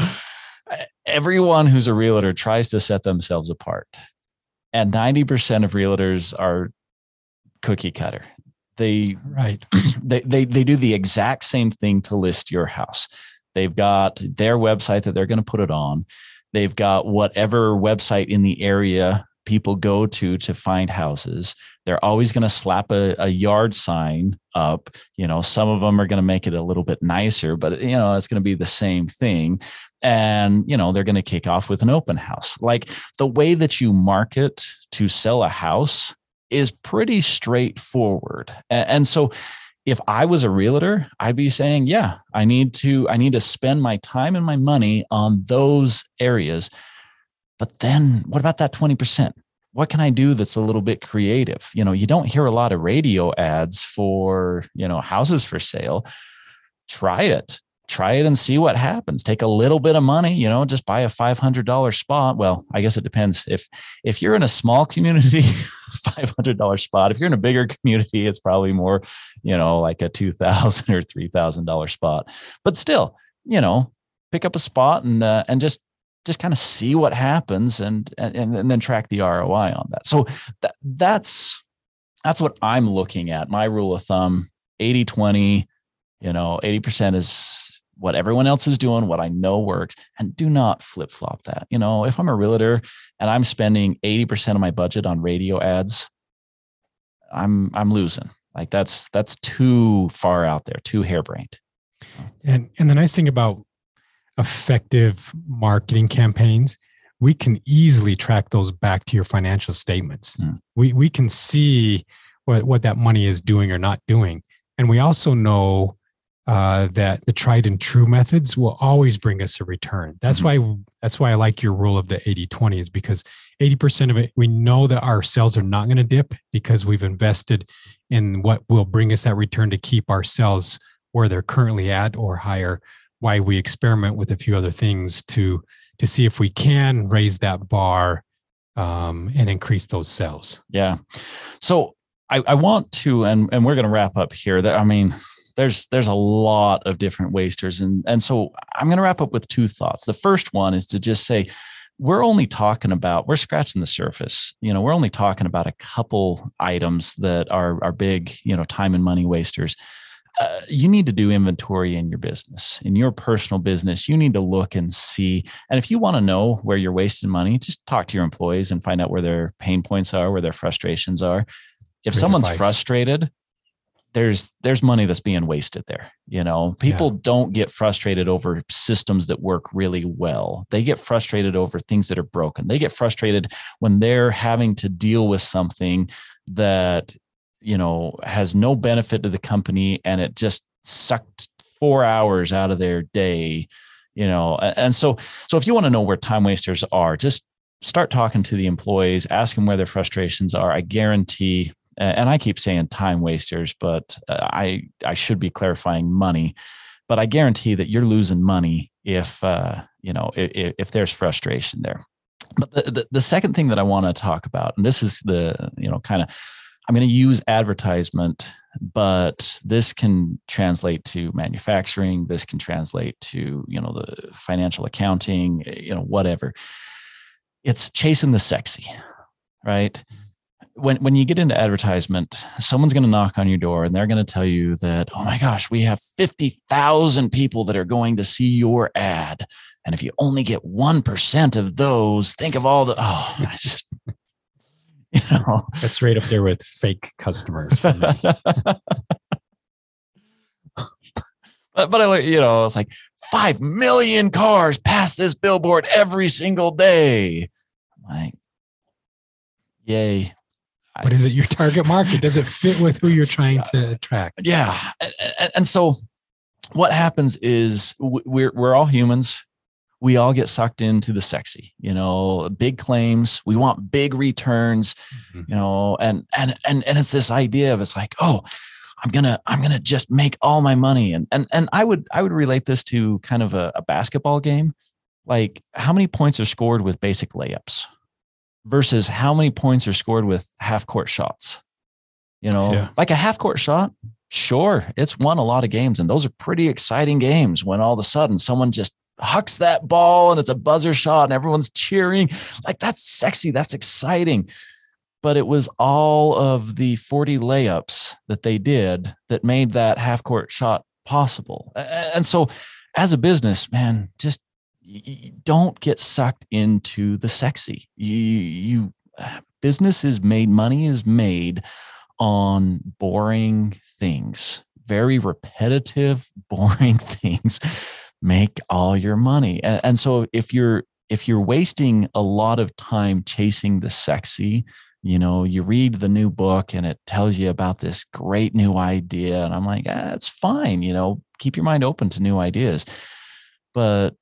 everyone 1.06 1.66
who's 1.66 1.86
a 1.86 1.94
realtor 1.94 2.32
tries 2.32 2.70
to 2.70 2.80
set 2.80 3.02
themselves 3.02 3.50
apart. 3.50 3.88
And 4.72 4.92
90% 4.92 5.64
of 5.64 5.72
realtors 5.72 6.34
are 6.38 6.70
cookie 7.62 7.90
cutter. 7.90 8.24
They 8.76 9.16
right. 9.24 9.64
They, 10.04 10.20
they 10.22 10.44
they 10.44 10.64
do 10.64 10.76
the 10.76 10.94
exact 10.94 11.44
same 11.44 11.70
thing 11.70 12.02
to 12.02 12.16
list 12.16 12.50
your 12.50 12.66
house. 12.66 13.06
They've 13.54 13.74
got 13.74 14.20
their 14.20 14.58
website 14.58 15.04
that 15.04 15.14
they're 15.14 15.26
going 15.26 15.38
to 15.38 15.44
put 15.44 15.60
it 15.60 15.70
on. 15.70 16.06
They've 16.52 16.74
got 16.74 17.06
whatever 17.06 17.76
website 17.76 18.26
in 18.26 18.42
the 18.42 18.60
area 18.62 19.24
people 19.46 19.76
go 19.76 20.06
to 20.06 20.38
to 20.38 20.54
find 20.54 20.90
houses. 20.90 21.54
They're 21.86 22.04
always 22.04 22.32
going 22.32 22.42
to 22.42 22.48
slap 22.48 22.90
a, 22.90 23.14
a, 23.18 23.28
yard 23.28 23.74
sign 23.74 24.38
up. 24.54 24.90
You 25.16 25.28
know, 25.28 25.40
some 25.40 25.68
of 25.68 25.80
them 25.80 26.00
are 26.00 26.06
going 26.06 26.18
to 26.18 26.22
make 26.22 26.46
it 26.46 26.54
a 26.54 26.62
little 26.62 26.84
bit 26.84 27.02
nicer, 27.02 27.56
but 27.56 27.80
you 27.80 27.96
know, 27.96 28.14
it's 28.14 28.28
going 28.28 28.40
to 28.40 28.44
be 28.44 28.54
the 28.54 28.66
same 28.66 29.06
thing 29.06 29.60
and 30.02 30.64
you 30.66 30.76
know 30.76 30.92
they're 30.92 31.04
going 31.04 31.14
to 31.14 31.22
kick 31.22 31.46
off 31.46 31.68
with 31.68 31.82
an 31.82 31.90
open 31.90 32.16
house. 32.16 32.58
Like 32.60 32.88
the 33.18 33.26
way 33.26 33.54
that 33.54 33.80
you 33.80 33.92
market 33.92 34.66
to 34.92 35.08
sell 35.08 35.42
a 35.42 35.48
house 35.48 36.14
is 36.50 36.70
pretty 36.70 37.20
straightforward. 37.20 38.52
And, 38.70 39.06
so 39.06 39.30
if 39.84 40.00
i 40.06 40.24
was 40.24 40.44
a 40.44 40.50
realtor 40.50 41.08
i'd 41.18 41.34
be 41.34 41.50
saying 41.50 41.88
yeah 41.88 42.18
i 42.34 42.44
need 42.44 42.72
to 42.72 43.08
i 43.08 43.16
need 43.16 43.32
to 43.32 43.40
spend 43.40 43.82
my 43.82 43.96
time 43.96 44.36
and 44.36 44.46
my 44.46 44.54
money 44.54 45.04
on 45.10 45.42
those 45.46 46.04
areas. 46.20 46.70
But 47.58 47.80
then 47.80 48.24
what 48.26 48.40
about 48.40 48.58
that 48.58 48.72
20% 48.72 49.32
what 49.72 49.88
can 49.88 50.00
i 50.00 50.10
do 50.10 50.34
that's 50.34 50.54
a 50.54 50.60
little 50.60 50.82
bit 50.82 51.00
creative? 51.00 51.68
You 51.74 51.84
know 51.84 51.92
you 51.92 52.06
don't 52.06 52.30
hear 52.30 52.44
a 52.44 52.50
lot 52.50 52.72
of 52.72 52.80
radio 52.80 53.32
ads 53.36 53.82
for 53.82 54.64
you 54.74 54.86
know 54.86 55.00
houses 55.00 55.44
for 55.44 55.58
sale. 55.58 56.06
Try 56.88 57.22
it 57.22 57.60
try 57.92 58.12
it 58.12 58.26
and 58.26 58.38
see 58.38 58.58
what 58.58 58.76
happens 58.76 59.22
take 59.22 59.42
a 59.42 59.46
little 59.46 59.78
bit 59.78 59.96
of 59.96 60.02
money 60.02 60.34
you 60.34 60.48
know 60.48 60.64
just 60.64 60.86
buy 60.86 61.00
a 61.00 61.08
$500 61.08 61.94
spot 61.94 62.36
well 62.36 62.64
i 62.72 62.80
guess 62.80 62.96
it 62.96 63.04
depends 63.04 63.44
if 63.46 63.68
if 64.04 64.22
you're 64.22 64.34
in 64.34 64.42
a 64.42 64.48
small 64.48 64.86
community 64.86 65.42
$500 66.06 66.80
spot 66.80 67.10
if 67.10 67.18
you're 67.18 67.26
in 67.26 67.32
a 67.32 67.36
bigger 67.36 67.66
community 67.66 68.26
it's 68.26 68.40
probably 68.40 68.72
more 68.72 69.02
you 69.42 69.56
know 69.56 69.80
like 69.80 70.02
a 70.02 70.08
2000 70.08 70.94
or 70.94 71.02
$3000 71.02 71.90
spot 71.90 72.28
but 72.64 72.76
still 72.76 73.16
you 73.44 73.60
know 73.60 73.92
pick 74.32 74.44
up 74.44 74.56
a 74.56 74.58
spot 74.58 75.04
and 75.04 75.22
uh, 75.22 75.44
and 75.46 75.60
just 75.60 75.80
just 76.24 76.38
kind 76.38 76.52
of 76.52 76.58
see 76.58 76.94
what 76.94 77.12
happens 77.14 77.80
and, 77.80 78.12
and 78.18 78.36
and 78.36 78.70
then 78.70 78.80
track 78.80 79.08
the 79.08 79.20
ROI 79.20 79.72
on 79.74 79.88
that. 79.90 80.06
So 80.06 80.26
that, 80.62 80.74
that's 80.82 81.62
that's 82.24 82.40
what 82.40 82.56
I'm 82.62 82.88
looking 82.88 83.30
at. 83.30 83.50
My 83.50 83.64
rule 83.64 83.94
of 83.94 84.02
thumb, 84.02 84.48
80 84.80 85.04
20, 85.04 85.68
you 86.20 86.32
know, 86.32 86.60
80% 86.62 87.16
is 87.16 87.71
what 87.98 88.14
everyone 88.14 88.46
else 88.46 88.66
is 88.66 88.78
doing, 88.78 89.06
what 89.06 89.20
I 89.20 89.28
know 89.28 89.58
works, 89.58 89.94
and 90.18 90.34
do 90.34 90.48
not 90.48 90.82
flip 90.82 91.10
flop 91.10 91.42
that. 91.42 91.66
You 91.70 91.78
know, 91.78 92.04
if 92.04 92.18
I'm 92.18 92.28
a 92.28 92.34
realtor 92.34 92.80
and 93.20 93.30
I'm 93.30 93.44
spending 93.44 93.98
80% 94.02 94.52
of 94.54 94.60
my 94.60 94.70
budget 94.70 95.06
on 95.06 95.20
radio 95.20 95.60
ads, 95.60 96.08
I'm 97.32 97.70
I'm 97.74 97.90
losing. 97.90 98.30
Like 98.54 98.70
that's 98.70 99.08
that's 99.10 99.36
too 99.36 100.08
far 100.10 100.44
out 100.44 100.64
there, 100.64 100.78
too 100.84 101.02
harebrained. 101.02 101.58
And 102.44 102.70
and 102.78 102.90
the 102.90 102.94
nice 102.94 103.14
thing 103.14 103.28
about 103.28 103.62
effective 104.38 105.32
marketing 105.46 106.08
campaigns, 106.08 106.78
we 107.20 107.34
can 107.34 107.60
easily 107.64 108.16
track 108.16 108.50
those 108.50 108.72
back 108.72 109.04
to 109.06 109.16
your 109.16 109.24
financial 109.24 109.74
statements. 109.74 110.36
Mm. 110.36 110.58
We 110.74 110.92
we 110.92 111.08
can 111.08 111.28
see 111.28 112.04
what, 112.44 112.64
what 112.64 112.82
that 112.82 112.96
money 112.96 113.26
is 113.26 113.40
doing 113.40 113.70
or 113.72 113.78
not 113.78 114.00
doing. 114.06 114.42
And 114.78 114.88
we 114.88 114.98
also 114.98 115.34
know 115.34 115.96
uh, 116.46 116.88
that 116.92 117.24
the 117.24 117.32
tried 117.32 117.66
and 117.66 117.80
true 117.80 118.06
methods 118.06 118.56
will 118.56 118.76
always 118.80 119.16
bring 119.16 119.40
us 119.40 119.60
a 119.60 119.64
return. 119.64 120.18
That's 120.20 120.40
mm-hmm. 120.40 120.62
why 120.62 120.76
that's 121.00 121.20
why 121.20 121.30
I 121.30 121.34
like 121.34 121.62
your 121.62 121.72
rule 121.72 121.96
of 121.96 122.08
the 122.08 122.18
80-20 122.18 122.80
is 122.80 122.90
because 122.90 123.24
80% 123.60 124.10
of 124.10 124.16
it 124.16 124.32
we 124.36 124.48
know 124.48 124.86
that 124.86 125.02
our 125.02 125.22
sales 125.22 125.56
are 125.56 125.62
not 125.62 125.86
going 125.86 125.96
to 125.98 126.04
dip 126.04 126.34
because 126.50 126.84
we've 126.84 127.02
invested 127.02 127.68
in 128.10 128.42
what 128.42 128.62
will 128.68 128.84
bring 128.84 129.12
us 129.12 129.22
that 129.22 129.36
return 129.36 129.70
to 129.70 129.78
keep 129.78 130.10
our 130.10 130.22
sales 130.22 130.78
where 131.12 131.28
they're 131.28 131.42
currently 131.42 131.90
at 131.90 132.16
or 132.16 132.36
higher. 132.36 132.80
Why 133.20 133.38
we 133.38 133.56
experiment 133.56 134.16
with 134.16 134.32
a 134.32 134.36
few 134.36 134.56
other 134.56 134.72
things 134.72 135.22
to 135.26 135.62
to 135.98 136.06
see 136.08 136.24
if 136.24 136.40
we 136.40 136.50
can 136.50 137.08
raise 137.08 137.38
that 137.38 137.68
bar 137.68 138.24
um, 138.74 139.30
and 139.36 139.48
increase 139.48 139.86
those 139.86 140.08
sales. 140.08 140.60
Yeah. 140.70 140.96
So 141.60 141.94
I, 142.28 142.42
I 142.46 142.54
want 142.54 142.90
to, 142.92 143.24
and 143.24 143.48
and 143.52 143.64
we're 143.64 143.74
going 143.74 143.84
to 143.84 143.90
wrap 143.90 144.16
up 144.16 144.32
here. 144.32 144.60
That 144.60 144.78
I 144.78 144.84
mean, 144.84 145.14
there's 145.56 145.86
there's 145.88 146.08
a 146.08 146.14
lot 146.14 146.82
of 146.86 146.98
different 146.98 147.32
wasters 147.32 147.80
and 147.80 148.04
and 148.06 148.22
so 148.22 148.50
i'm 148.76 148.86
going 148.86 148.96
to 148.96 149.02
wrap 149.02 149.20
up 149.20 149.32
with 149.32 149.48
two 149.48 149.68
thoughts. 149.68 150.04
The 150.04 150.14
first 150.14 150.52
one 150.52 150.74
is 150.74 150.86
to 150.86 150.98
just 150.98 151.26
say 151.26 151.48
we're 151.98 152.24
only 152.24 152.46
talking 152.46 152.92
about 152.92 153.28
we're 153.28 153.36
scratching 153.36 153.80
the 153.80 153.86
surface 153.86 154.54
you 154.60 154.72
know 154.72 154.80
we're 154.80 154.94
only 154.94 155.10
talking 155.10 155.46
about 155.46 155.66
a 155.66 155.72
couple 155.72 156.50
items 156.58 157.14
that 157.16 157.50
are 157.50 157.82
are 157.82 157.92
big 157.92 158.32
you 158.44 158.56
know 158.56 158.64
time 158.64 158.94
and 158.94 159.04
money 159.04 159.26
wasters. 159.26 159.76
Uh, 160.40 160.60
you 160.66 160.88
need 160.88 161.04
to 161.04 161.12
do 161.12 161.30
inventory 161.30 161.94
in 161.94 162.08
your 162.08 162.18
business 162.18 162.80
in 162.86 162.96
your 162.96 163.12
personal 163.12 163.58
business. 163.58 164.08
You 164.08 164.16
need 164.16 164.32
to 164.32 164.40
look 164.40 164.74
and 164.74 164.92
see 164.92 165.44
and 165.70 165.78
if 165.78 165.90
you 165.90 165.98
want 165.98 166.16
to 166.16 166.22
know 166.22 166.56
where 166.62 166.78
you're 166.78 166.90
wasting 166.92 167.28
money 167.28 167.58
just 167.58 167.84
talk 167.86 168.06
to 168.08 168.16
your 168.16 168.24
employees 168.24 168.70
and 168.72 168.82
find 168.82 169.00
out 169.00 169.10
where 169.10 169.20
their 169.20 169.50
pain 169.58 169.82
points 169.82 170.14
are 170.14 170.32
where 170.32 170.40
their 170.40 170.54
frustrations 170.54 171.20
are. 171.20 171.44
If 172.04 172.14
someone's 172.14 172.48
frustrated 172.56 173.30
there's 174.14 174.52
there's 174.62 174.82
money 174.82 175.06
that's 175.06 175.20
being 175.20 175.46
wasted 175.46 175.82
there 175.86 176.12
you 176.28 176.44
know 176.44 176.74
people 176.80 177.12
yeah. 177.12 177.18
don't 177.22 177.52
get 177.52 177.70
frustrated 177.70 178.28
over 178.28 178.62
systems 178.70 179.26
that 179.26 179.40
work 179.40 179.64
really 179.72 180.04
well 180.04 180.66
they 180.70 180.82
get 180.82 180.98
frustrated 180.98 181.56
over 181.56 181.78
things 181.80 182.08
that 182.08 182.18
are 182.18 182.22
broken 182.22 182.68
they 182.68 182.78
get 182.78 182.92
frustrated 182.92 183.52
when 183.78 184.00
they're 184.00 184.30
having 184.30 184.74
to 184.74 184.88
deal 184.88 185.28
with 185.28 185.42
something 185.42 186.08
that 186.46 187.14
you 187.60 187.78
know 187.78 188.14
has 188.22 188.54
no 188.54 188.74
benefit 188.74 189.22
to 189.22 189.28
the 189.28 189.38
company 189.38 190.00
and 190.04 190.20
it 190.20 190.34
just 190.34 190.62
sucked 190.82 191.48
four 191.82 192.04
hours 192.04 192.52
out 192.52 192.70
of 192.70 192.78
their 192.78 193.02
day, 193.02 193.66
you 194.14 194.24
know. 194.24 194.56
And 194.56 194.94
so, 194.94 195.18
so 195.50 195.56
if 195.56 195.66
you 195.66 195.74
want 195.74 195.84
to 195.84 195.90
know 195.90 196.00
where 196.00 196.16
time 196.16 196.44
wasters 196.44 196.84
are, 196.92 197.16
just 197.16 197.42
start 197.82 198.08
talking 198.08 198.44
to 198.44 198.54
the 198.54 198.66
employees, 198.66 199.26
ask 199.30 199.56
them 199.56 199.66
where 199.66 199.76
their 199.76 199.84
frustrations 199.84 200.54
are. 200.54 200.70
I 200.70 200.80
guarantee, 200.80 201.72
and 201.98 202.28
I 202.28 202.38
keep 202.38 202.58
saying 202.58 202.88
time 202.88 203.20
wasters, 203.20 203.74
but 203.78 204.18
uh, 204.28 204.48
I 204.52 204.84
I 205.04 205.14
should 205.14 205.38
be 205.38 205.50
clarifying 205.50 206.12
money. 206.12 206.54
But 207.08 207.18
I 207.18 207.26
guarantee 207.26 207.74
that 207.74 207.90
you're 207.90 208.04
losing 208.04 208.42
money 208.42 208.90
if 209.04 209.42
uh, 209.44 209.82
you 210.00 210.12
know 210.12 210.30
if, 210.34 210.74
if 210.78 210.90
there's 210.90 211.12
frustration 211.12 211.82
there. 211.82 212.06
But 212.56 212.70
the, 212.72 212.90
the, 212.90 213.08
the 213.10 213.20
second 213.20 213.54
thing 213.54 213.68
that 213.68 213.78
I 213.78 213.82
want 213.82 214.06
to 214.06 214.20
talk 214.20 214.46
about, 214.46 214.74
and 214.76 214.86
this 214.86 215.02
is 215.02 215.20
the 215.20 215.70
you 215.76 215.90
know 215.90 216.00
kind 216.00 216.22
of 216.22 216.28
I'm 216.88 216.94
going 216.94 217.06
to 217.06 217.14
use 217.14 217.42
advertisement, 217.46 218.50
but 218.80 219.60
this 219.64 219.92
can 219.92 220.40
translate 220.48 221.04
to 221.04 221.30
manufacturing. 221.32 222.26
This 222.26 222.44
can 222.44 222.58
translate 222.58 223.20
to 223.20 223.64
you 223.68 223.80
know 223.80 223.92
the 223.92 224.32
financial 224.32 224.84
accounting, 224.84 225.62
you 225.66 225.94
know 225.94 226.02
whatever. 226.02 226.52
It's 227.64 227.90
chasing 227.90 228.32
the 228.32 228.40
sexy, 228.40 228.84
right? 229.64 230.02
When 230.74 230.96
when 230.96 231.14
you 231.14 231.24
get 231.24 231.38
into 231.38 231.58
advertisement, 231.58 232.44
someone's 232.58 232.94
going 232.94 233.02
to 233.02 233.08
knock 233.08 233.36
on 233.36 233.48
your 233.48 233.58
door 233.58 233.84
and 233.84 233.94
they're 233.94 234.06
going 234.06 234.24
to 234.24 234.32
tell 234.32 234.44
you 234.44 234.76
that, 234.76 235.10
oh 235.14 235.22
my 235.24 235.38
gosh, 235.38 235.70
we 235.70 235.82
have 235.82 236.00
fifty 236.00 236.56
thousand 236.68 237.30
people 237.30 237.64
that 237.66 237.76
are 237.76 237.84
going 237.84 238.16
to 238.16 238.24
see 238.24 238.48
your 238.48 238.90
ad, 238.94 239.44
and 239.84 239.94
if 239.94 240.02
you 240.02 240.12
only 240.18 240.42
get 240.42 240.64
one 240.64 241.02
percent 241.02 241.56
of 241.56 241.76
those, 241.76 242.34
think 242.34 242.54
of 242.54 242.64
all 242.64 242.86
the 242.86 242.94
oh, 242.96 243.36
I 243.38 243.56
just 243.58 243.86
You 245.12 245.38
know, 245.46 245.66
that's 245.80 246.00
right 246.00 246.16
up 246.16 246.24
there 246.24 246.42
with 246.42 246.62
fake 246.62 247.12
customers. 247.18 247.80
but, 247.82 248.80
but 251.74 252.00
I 252.00 252.06
like, 252.06 252.24
you 252.24 252.40
know, 252.40 252.64
it's 252.64 252.76
like 252.76 252.88
five 253.30 253.60
million 253.60 254.30
cars 254.30 254.78
pass 254.78 255.16
this 255.16 255.34
billboard 255.34 255.86
every 255.94 256.28
single 256.28 256.70
day. 256.70 257.50
I'm 258.08 258.16
like, 258.16 258.34
yay. 259.84 260.32
But 261.00 261.12
is 261.12 261.24
it 261.24 261.32
your 261.32 261.46
target 261.46 261.88
market? 261.88 262.20
Does 262.20 262.36
it 262.36 262.46
fit 262.46 262.78
with 262.80 262.98
who 262.98 263.08
you're 263.08 263.24
trying 263.24 263.62
to 263.72 263.92
attract? 263.92 264.40
Yeah. 264.44 264.76
And 265.54 265.66
so 265.66 265.96
what 266.72 266.92
happens 266.92 267.36
is 267.38 267.94
we're, 267.98 268.52
we're 268.54 268.74
all 268.74 268.86
humans 268.86 269.44
we 270.02 270.16
all 270.16 270.32
get 270.32 270.48
sucked 270.48 270.80
into 270.80 271.12
the 271.12 271.22
sexy 271.22 271.72
you 271.78 271.94
know 271.94 272.50
big 272.58 272.76
claims 272.76 273.40
we 273.46 273.56
want 273.56 273.90
big 273.90 274.14
returns 274.14 274.94
mm-hmm. 275.30 275.42
you 275.46 275.54
know 275.54 275.96
and 276.00 276.26
and 276.36 276.56
and 276.66 276.82
and 276.84 276.98
it's 276.98 277.12
this 277.12 277.30
idea 277.30 277.72
of 277.72 277.80
it's 277.80 277.96
like 277.96 278.14
oh 278.20 278.42
i'm 279.02 279.10
gonna 279.10 279.40
i'm 279.46 279.62
gonna 279.62 279.78
just 279.78 280.10
make 280.10 280.36
all 280.42 280.60
my 280.60 280.74
money 280.74 281.12
and 281.12 281.26
and 281.30 281.46
and 281.52 281.68
i 281.72 281.84
would 281.84 282.06
i 282.12 282.20
would 282.20 282.32
relate 282.32 282.66
this 282.66 282.82
to 282.82 283.18
kind 283.20 283.42
of 283.42 283.54
a, 283.54 283.72
a 283.76 283.82
basketball 283.82 284.40
game 284.40 284.74
like 285.24 285.62
how 285.74 285.92
many 285.92 286.08
points 286.08 286.40
are 286.40 286.44
scored 286.44 286.82
with 286.82 287.00
basic 287.00 287.30
layups 287.30 287.86
versus 288.64 289.08
how 289.08 289.34
many 289.34 289.50
points 289.50 289.88
are 289.88 289.92
scored 289.92 290.24
with 290.24 290.48
half 290.60 290.86
court 290.86 291.08
shots 291.08 291.60
you 292.40 292.50
know 292.50 292.72
yeah. 292.72 292.88
like 292.96 293.10
a 293.10 293.14
half 293.14 293.38
court 293.38 293.58
shot 293.58 293.92
sure 294.28 294.86
it's 294.96 295.18
won 295.18 295.38
a 295.38 295.44
lot 295.44 295.64
of 295.64 295.70
games 295.70 296.00
and 296.00 296.08
those 296.08 296.24
are 296.24 296.30
pretty 296.38 296.68
exciting 296.68 297.18
games 297.18 297.64
when 297.64 297.80
all 297.80 297.92
of 297.92 297.98
a 297.98 298.04
sudden 298.04 298.38
someone 298.38 298.72
just 298.72 298.94
hucks 299.22 299.58
that 299.58 299.86
ball 299.88 300.30
and 300.30 300.40
it's 300.40 300.48
a 300.48 300.54
buzzer 300.54 300.94
shot 300.94 301.24
and 301.24 301.32
everyone's 301.32 301.70
cheering. 301.70 302.28
Like 302.66 302.78
that's 302.78 303.02
sexy. 303.02 303.50
That's 303.50 303.74
exciting. 303.74 304.48
But 305.22 305.36
it 305.36 305.46
was 305.46 305.68
all 305.78 306.34
of 306.34 306.76
the 306.76 306.96
40 306.96 307.38
layups 307.38 308.14
that 308.26 308.42
they 308.42 308.58
did 308.58 309.14
that 309.28 309.44
made 309.44 309.72
that 309.72 309.98
half 309.98 310.24
court 310.24 310.50
shot 310.50 310.84
possible. 311.04 311.72
And 311.76 312.26
so, 312.26 312.48
as 312.96 313.12
a 313.12 313.18
business, 313.18 313.70
man, 313.70 314.10
just 314.18 314.40
don't 315.44 315.78
get 315.80 316.00
sucked 316.00 316.46
into 316.50 317.16
the 317.16 317.28
sexy. 317.28 317.88
You, 317.96 318.16
you 318.16 318.92
business 319.60 320.04
is 320.04 320.22
made, 320.22 320.48
money 320.48 320.86
is 320.86 321.06
made 321.06 321.62
on 322.18 322.80
boring 322.98 323.80
things, 323.98 324.64
very 324.86 325.18
repetitive, 325.18 326.30
boring 326.50 326.98
things 326.98 327.60
make 328.22 328.60
all 328.70 328.96
your 328.96 329.16
money. 329.16 329.62
And, 329.62 329.80
and 329.82 329.98
so 329.98 330.26
if 330.32 330.54
you're 330.54 330.84
if 331.10 331.28
you're 331.28 331.40
wasting 331.40 332.08
a 332.14 332.22
lot 332.22 332.58
of 332.58 332.74
time 332.76 333.22
chasing 333.24 333.80
the 333.80 333.90
sexy, 333.90 334.64
you 335.02 335.18
know, 335.18 335.44
you 335.44 335.62
read 335.62 335.96
the 335.96 336.08
new 336.08 336.30
book 336.30 336.72
and 336.72 336.86
it 336.86 336.98
tells 337.06 337.36
you 337.36 337.50
about 337.50 337.80
this 337.80 338.04
great 338.14 338.54
new 338.54 338.76
idea. 338.78 339.44
And 339.44 339.52
I'm 339.52 339.66
like, 339.66 339.84
ah, 339.88 340.14
it's 340.14 340.28
fine, 340.28 340.82
you 340.82 340.94
know, 340.94 341.20
keep 341.38 341.54
your 341.54 341.64
mind 341.64 341.84
open 341.84 342.08
to 342.10 342.22
new 342.22 342.38
ideas. 342.38 342.86
But 343.74 344.14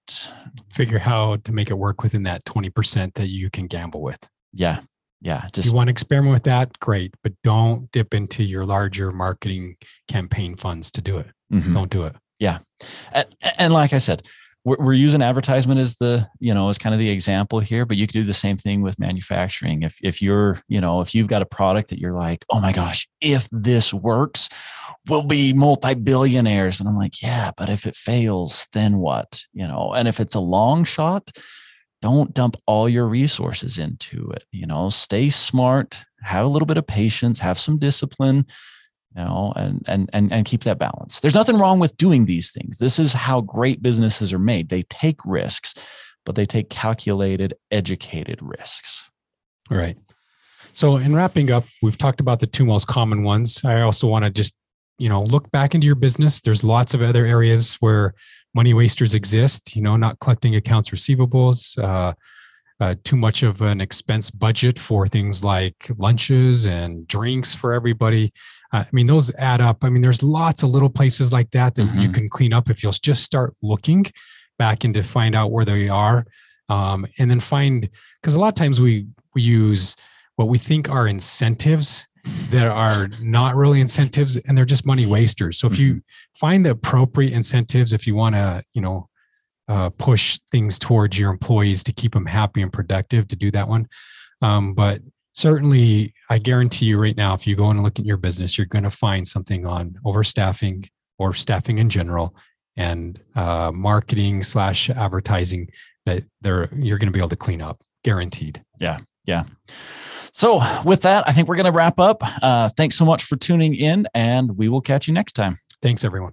figure 0.72 0.98
how 0.98 1.36
to 1.36 1.52
make 1.52 1.70
it 1.70 1.74
work 1.74 2.02
within 2.02 2.22
that 2.24 2.44
20% 2.44 3.14
that 3.14 3.28
you 3.28 3.50
can 3.50 3.66
gamble 3.66 4.02
with. 4.02 4.28
Yeah. 4.52 4.80
Yeah. 5.20 5.42
Just 5.52 5.58
if 5.58 5.66
you 5.66 5.74
want 5.74 5.88
to 5.88 5.92
experiment 5.92 6.32
with 6.32 6.44
that, 6.44 6.78
great. 6.78 7.14
But 7.22 7.32
don't 7.42 7.90
dip 7.92 8.14
into 8.14 8.42
your 8.42 8.64
larger 8.64 9.10
marketing 9.10 9.76
campaign 10.08 10.56
funds 10.56 10.90
to 10.92 11.00
do 11.00 11.18
it. 11.18 11.30
Mm-hmm. 11.52 11.74
Don't 11.74 11.90
do 11.90 12.04
it. 12.04 12.14
Yeah. 12.38 12.58
And, 13.12 13.26
and 13.58 13.72
like 13.72 13.92
I 13.92 13.98
said, 13.98 14.22
we're, 14.64 14.76
we're 14.78 14.92
using 14.92 15.22
advertisement 15.22 15.80
as 15.80 15.96
the, 15.96 16.28
you 16.38 16.52
know, 16.52 16.68
as 16.68 16.78
kind 16.78 16.94
of 16.94 16.98
the 16.98 17.10
example 17.10 17.60
here, 17.60 17.86
but 17.86 17.96
you 17.96 18.06
could 18.06 18.12
do 18.12 18.24
the 18.24 18.34
same 18.34 18.56
thing 18.56 18.82
with 18.82 18.98
manufacturing. 18.98 19.82
If, 19.82 19.96
if 20.02 20.20
you're, 20.20 20.58
you 20.68 20.80
know, 20.80 21.00
if 21.00 21.14
you've 21.14 21.28
got 21.28 21.42
a 21.42 21.46
product 21.46 21.90
that 21.90 21.98
you're 21.98 22.12
like, 22.12 22.44
oh 22.50 22.60
my 22.60 22.72
gosh, 22.72 23.08
if 23.20 23.48
this 23.50 23.94
works, 23.94 24.48
we'll 25.08 25.24
be 25.24 25.52
multi-billionaires. 25.52 26.80
And 26.80 26.88
I'm 26.88 26.96
like, 26.96 27.22
yeah, 27.22 27.52
but 27.56 27.68
if 27.68 27.86
it 27.86 27.96
fails, 27.96 28.68
then 28.72 28.98
what? 28.98 29.42
You 29.52 29.66
know, 29.66 29.92
and 29.94 30.06
if 30.06 30.20
it's 30.20 30.34
a 30.34 30.40
long 30.40 30.84
shot, 30.84 31.30
don't 32.02 32.32
dump 32.32 32.56
all 32.66 32.88
your 32.88 33.06
resources 33.06 33.78
into 33.78 34.30
it. 34.30 34.44
You 34.52 34.66
know, 34.66 34.88
stay 34.88 35.28
smart, 35.28 36.02
have 36.22 36.44
a 36.44 36.48
little 36.48 36.66
bit 36.66 36.78
of 36.78 36.86
patience, 36.86 37.38
have 37.40 37.58
some 37.58 37.78
discipline, 37.78 38.46
you 39.16 39.22
know 39.22 39.52
and 39.56 39.82
and 39.86 40.10
and 40.12 40.32
and 40.32 40.46
keep 40.46 40.64
that 40.64 40.78
balance. 40.78 41.20
There's 41.20 41.34
nothing 41.34 41.58
wrong 41.58 41.78
with 41.78 41.96
doing 41.96 42.26
these 42.26 42.50
things. 42.50 42.78
This 42.78 42.98
is 42.98 43.12
how 43.12 43.40
great 43.40 43.82
businesses 43.82 44.32
are 44.32 44.38
made. 44.38 44.68
They 44.68 44.82
take 44.84 45.18
risks 45.24 45.74
but 46.26 46.34
they 46.34 46.46
take 46.46 46.70
calculated 46.70 47.54
educated 47.70 48.38
risks. 48.42 49.08
Right. 49.70 49.96
So 50.72 50.96
in 50.96 51.14
wrapping 51.14 51.50
up 51.50 51.64
we've 51.82 51.98
talked 51.98 52.20
about 52.20 52.40
the 52.40 52.46
two 52.46 52.64
most 52.64 52.86
common 52.86 53.22
ones. 53.22 53.64
I 53.64 53.80
also 53.80 54.06
want 54.06 54.24
to 54.24 54.30
just 54.30 54.54
you 54.98 55.08
know 55.08 55.22
look 55.22 55.50
back 55.50 55.74
into 55.74 55.86
your 55.86 55.96
business. 55.96 56.40
There's 56.40 56.62
lots 56.62 56.94
of 56.94 57.02
other 57.02 57.26
areas 57.26 57.76
where 57.80 58.14
money 58.54 58.74
wasters 58.74 59.14
exist 59.14 59.76
you 59.76 59.82
know 59.82 59.96
not 59.96 60.18
collecting 60.20 60.56
accounts 60.56 60.90
receivables 60.90 61.78
uh, 61.78 62.12
uh, 62.80 62.94
too 63.04 63.16
much 63.16 63.42
of 63.42 63.62
an 63.62 63.80
expense 63.80 64.30
budget 64.30 64.78
for 64.78 65.06
things 65.06 65.44
like 65.44 65.90
lunches 65.98 66.66
and 66.66 67.06
drinks 67.06 67.54
for 67.54 67.72
everybody 67.72 68.32
I 68.72 68.87
mean, 68.92 69.06
those 69.06 69.35
add 69.35 69.61
up. 69.61 69.85
I 69.85 69.88
mean, 69.88 70.02
there's 70.02 70.22
lots 70.22 70.62
of 70.62 70.70
little 70.70 70.90
places 70.90 71.33
like 71.33 71.50
that 71.50 71.74
that 71.74 71.83
mm-hmm. 71.83 72.00
you 72.00 72.11
can 72.11 72.28
clean 72.28 72.52
up 72.52 72.70
if 72.70 72.83
you'll 72.83 72.92
just 72.92 73.24
start 73.24 73.54
looking 73.62 74.06
back 74.59 74.85
and 74.85 74.94
to 74.94 75.02
find 75.02 75.35
out 75.35 75.50
where 75.50 75.64
they 75.64 75.88
are. 75.88 76.24
Um, 76.68 77.06
and 77.18 77.28
then 77.28 77.40
find, 77.40 77.88
because 78.20 78.37
a 78.37 78.40
lot 78.40 78.48
of 78.48 78.54
times 78.54 78.80
we, 78.80 79.06
we 79.35 79.42
use 79.42 79.96
what 80.37 80.48
we 80.48 80.56
think 80.56 80.88
are 80.88 81.09
incentives 81.09 82.06
that 82.50 82.68
are 82.68 83.09
not 83.22 83.56
really 83.56 83.80
incentives 83.80 84.37
and 84.37 84.56
they're 84.56 84.64
just 84.64 84.87
money 84.87 85.06
wasters. 85.06 85.59
So 85.59 85.66
if 85.66 85.72
mm-hmm. 85.74 85.83
you 85.83 86.02
find 86.35 86.64
the 86.64 86.70
appropriate 86.70 87.33
incentives, 87.33 87.92
if 87.92 88.06
you 88.06 88.14
want 88.14 88.37
to, 88.37 88.62
you 88.72 88.83
know, 88.83 89.09
uh, 89.68 89.90
push 89.90 90.38
things 90.50 90.78
towards 90.78 91.18
your 91.18 91.30
employees 91.30 91.83
to 91.85 91.92
keep 91.92 92.12
them 92.12 92.26
happy 92.26 92.61
and 92.62 92.72
productive, 92.72 93.26
to 93.28 93.37
do 93.37 93.50
that 93.52 93.68
one. 93.68 93.88
Um, 94.42 94.74
but 94.74 95.00
certainly 95.33 96.12
i 96.30 96.38
guarantee 96.38 96.86
you 96.86 96.98
right 96.98 97.16
now 97.16 97.34
if 97.34 97.46
you 97.46 97.54
go 97.54 97.68
and 97.68 97.82
look 97.82 97.98
at 97.98 98.06
your 98.06 98.16
business 98.16 98.56
you're 98.56 98.66
going 98.66 98.84
to 98.84 98.90
find 98.90 99.28
something 99.28 99.66
on 99.66 99.98
overstaffing 100.04 100.88
or 101.18 101.34
staffing 101.34 101.78
in 101.78 101.90
general 101.90 102.34
and 102.76 103.20
uh, 103.36 103.70
marketing 103.72 104.42
slash 104.42 104.88
advertising 104.90 105.68
that 106.06 106.24
they're 106.40 106.68
you're 106.74 106.98
going 106.98 107.08
to 107.08 107.12
be 107.12 107.18
able 107.18 107.28
to 107.28 107.36
clean 107.36 107.60
up 107.60 107.82
guaranteed. 108.02 108.62
Yeah 108.80 108.98
yeah. 109.26 109.44
So 110.32 110.60
with 110.84 111.02
that 111.02 111.28
i 111.28 111.32
think 111.32 111.46
we're 111.46 111.56
going 111.56 111.66
to 111.66 111.72
wrap 111.72 112.00
up. 112.00 112.22
Uh, 112.42 112.70
thanks 112.76 112.96
so 112.96 113.04
much 113.04 113.24
for 113.24 113.36
tuning 113.36 113.74
in 113.74 114.06
and 114.14 114.56
we 114.56 114.68
will 114.68 114.80
catch 114.80 115.06
you 115.06 115.14
next 115.14 115.34
time. 115.34 115.58
Thanks 115.82 116.04
everyone 116.04 116.32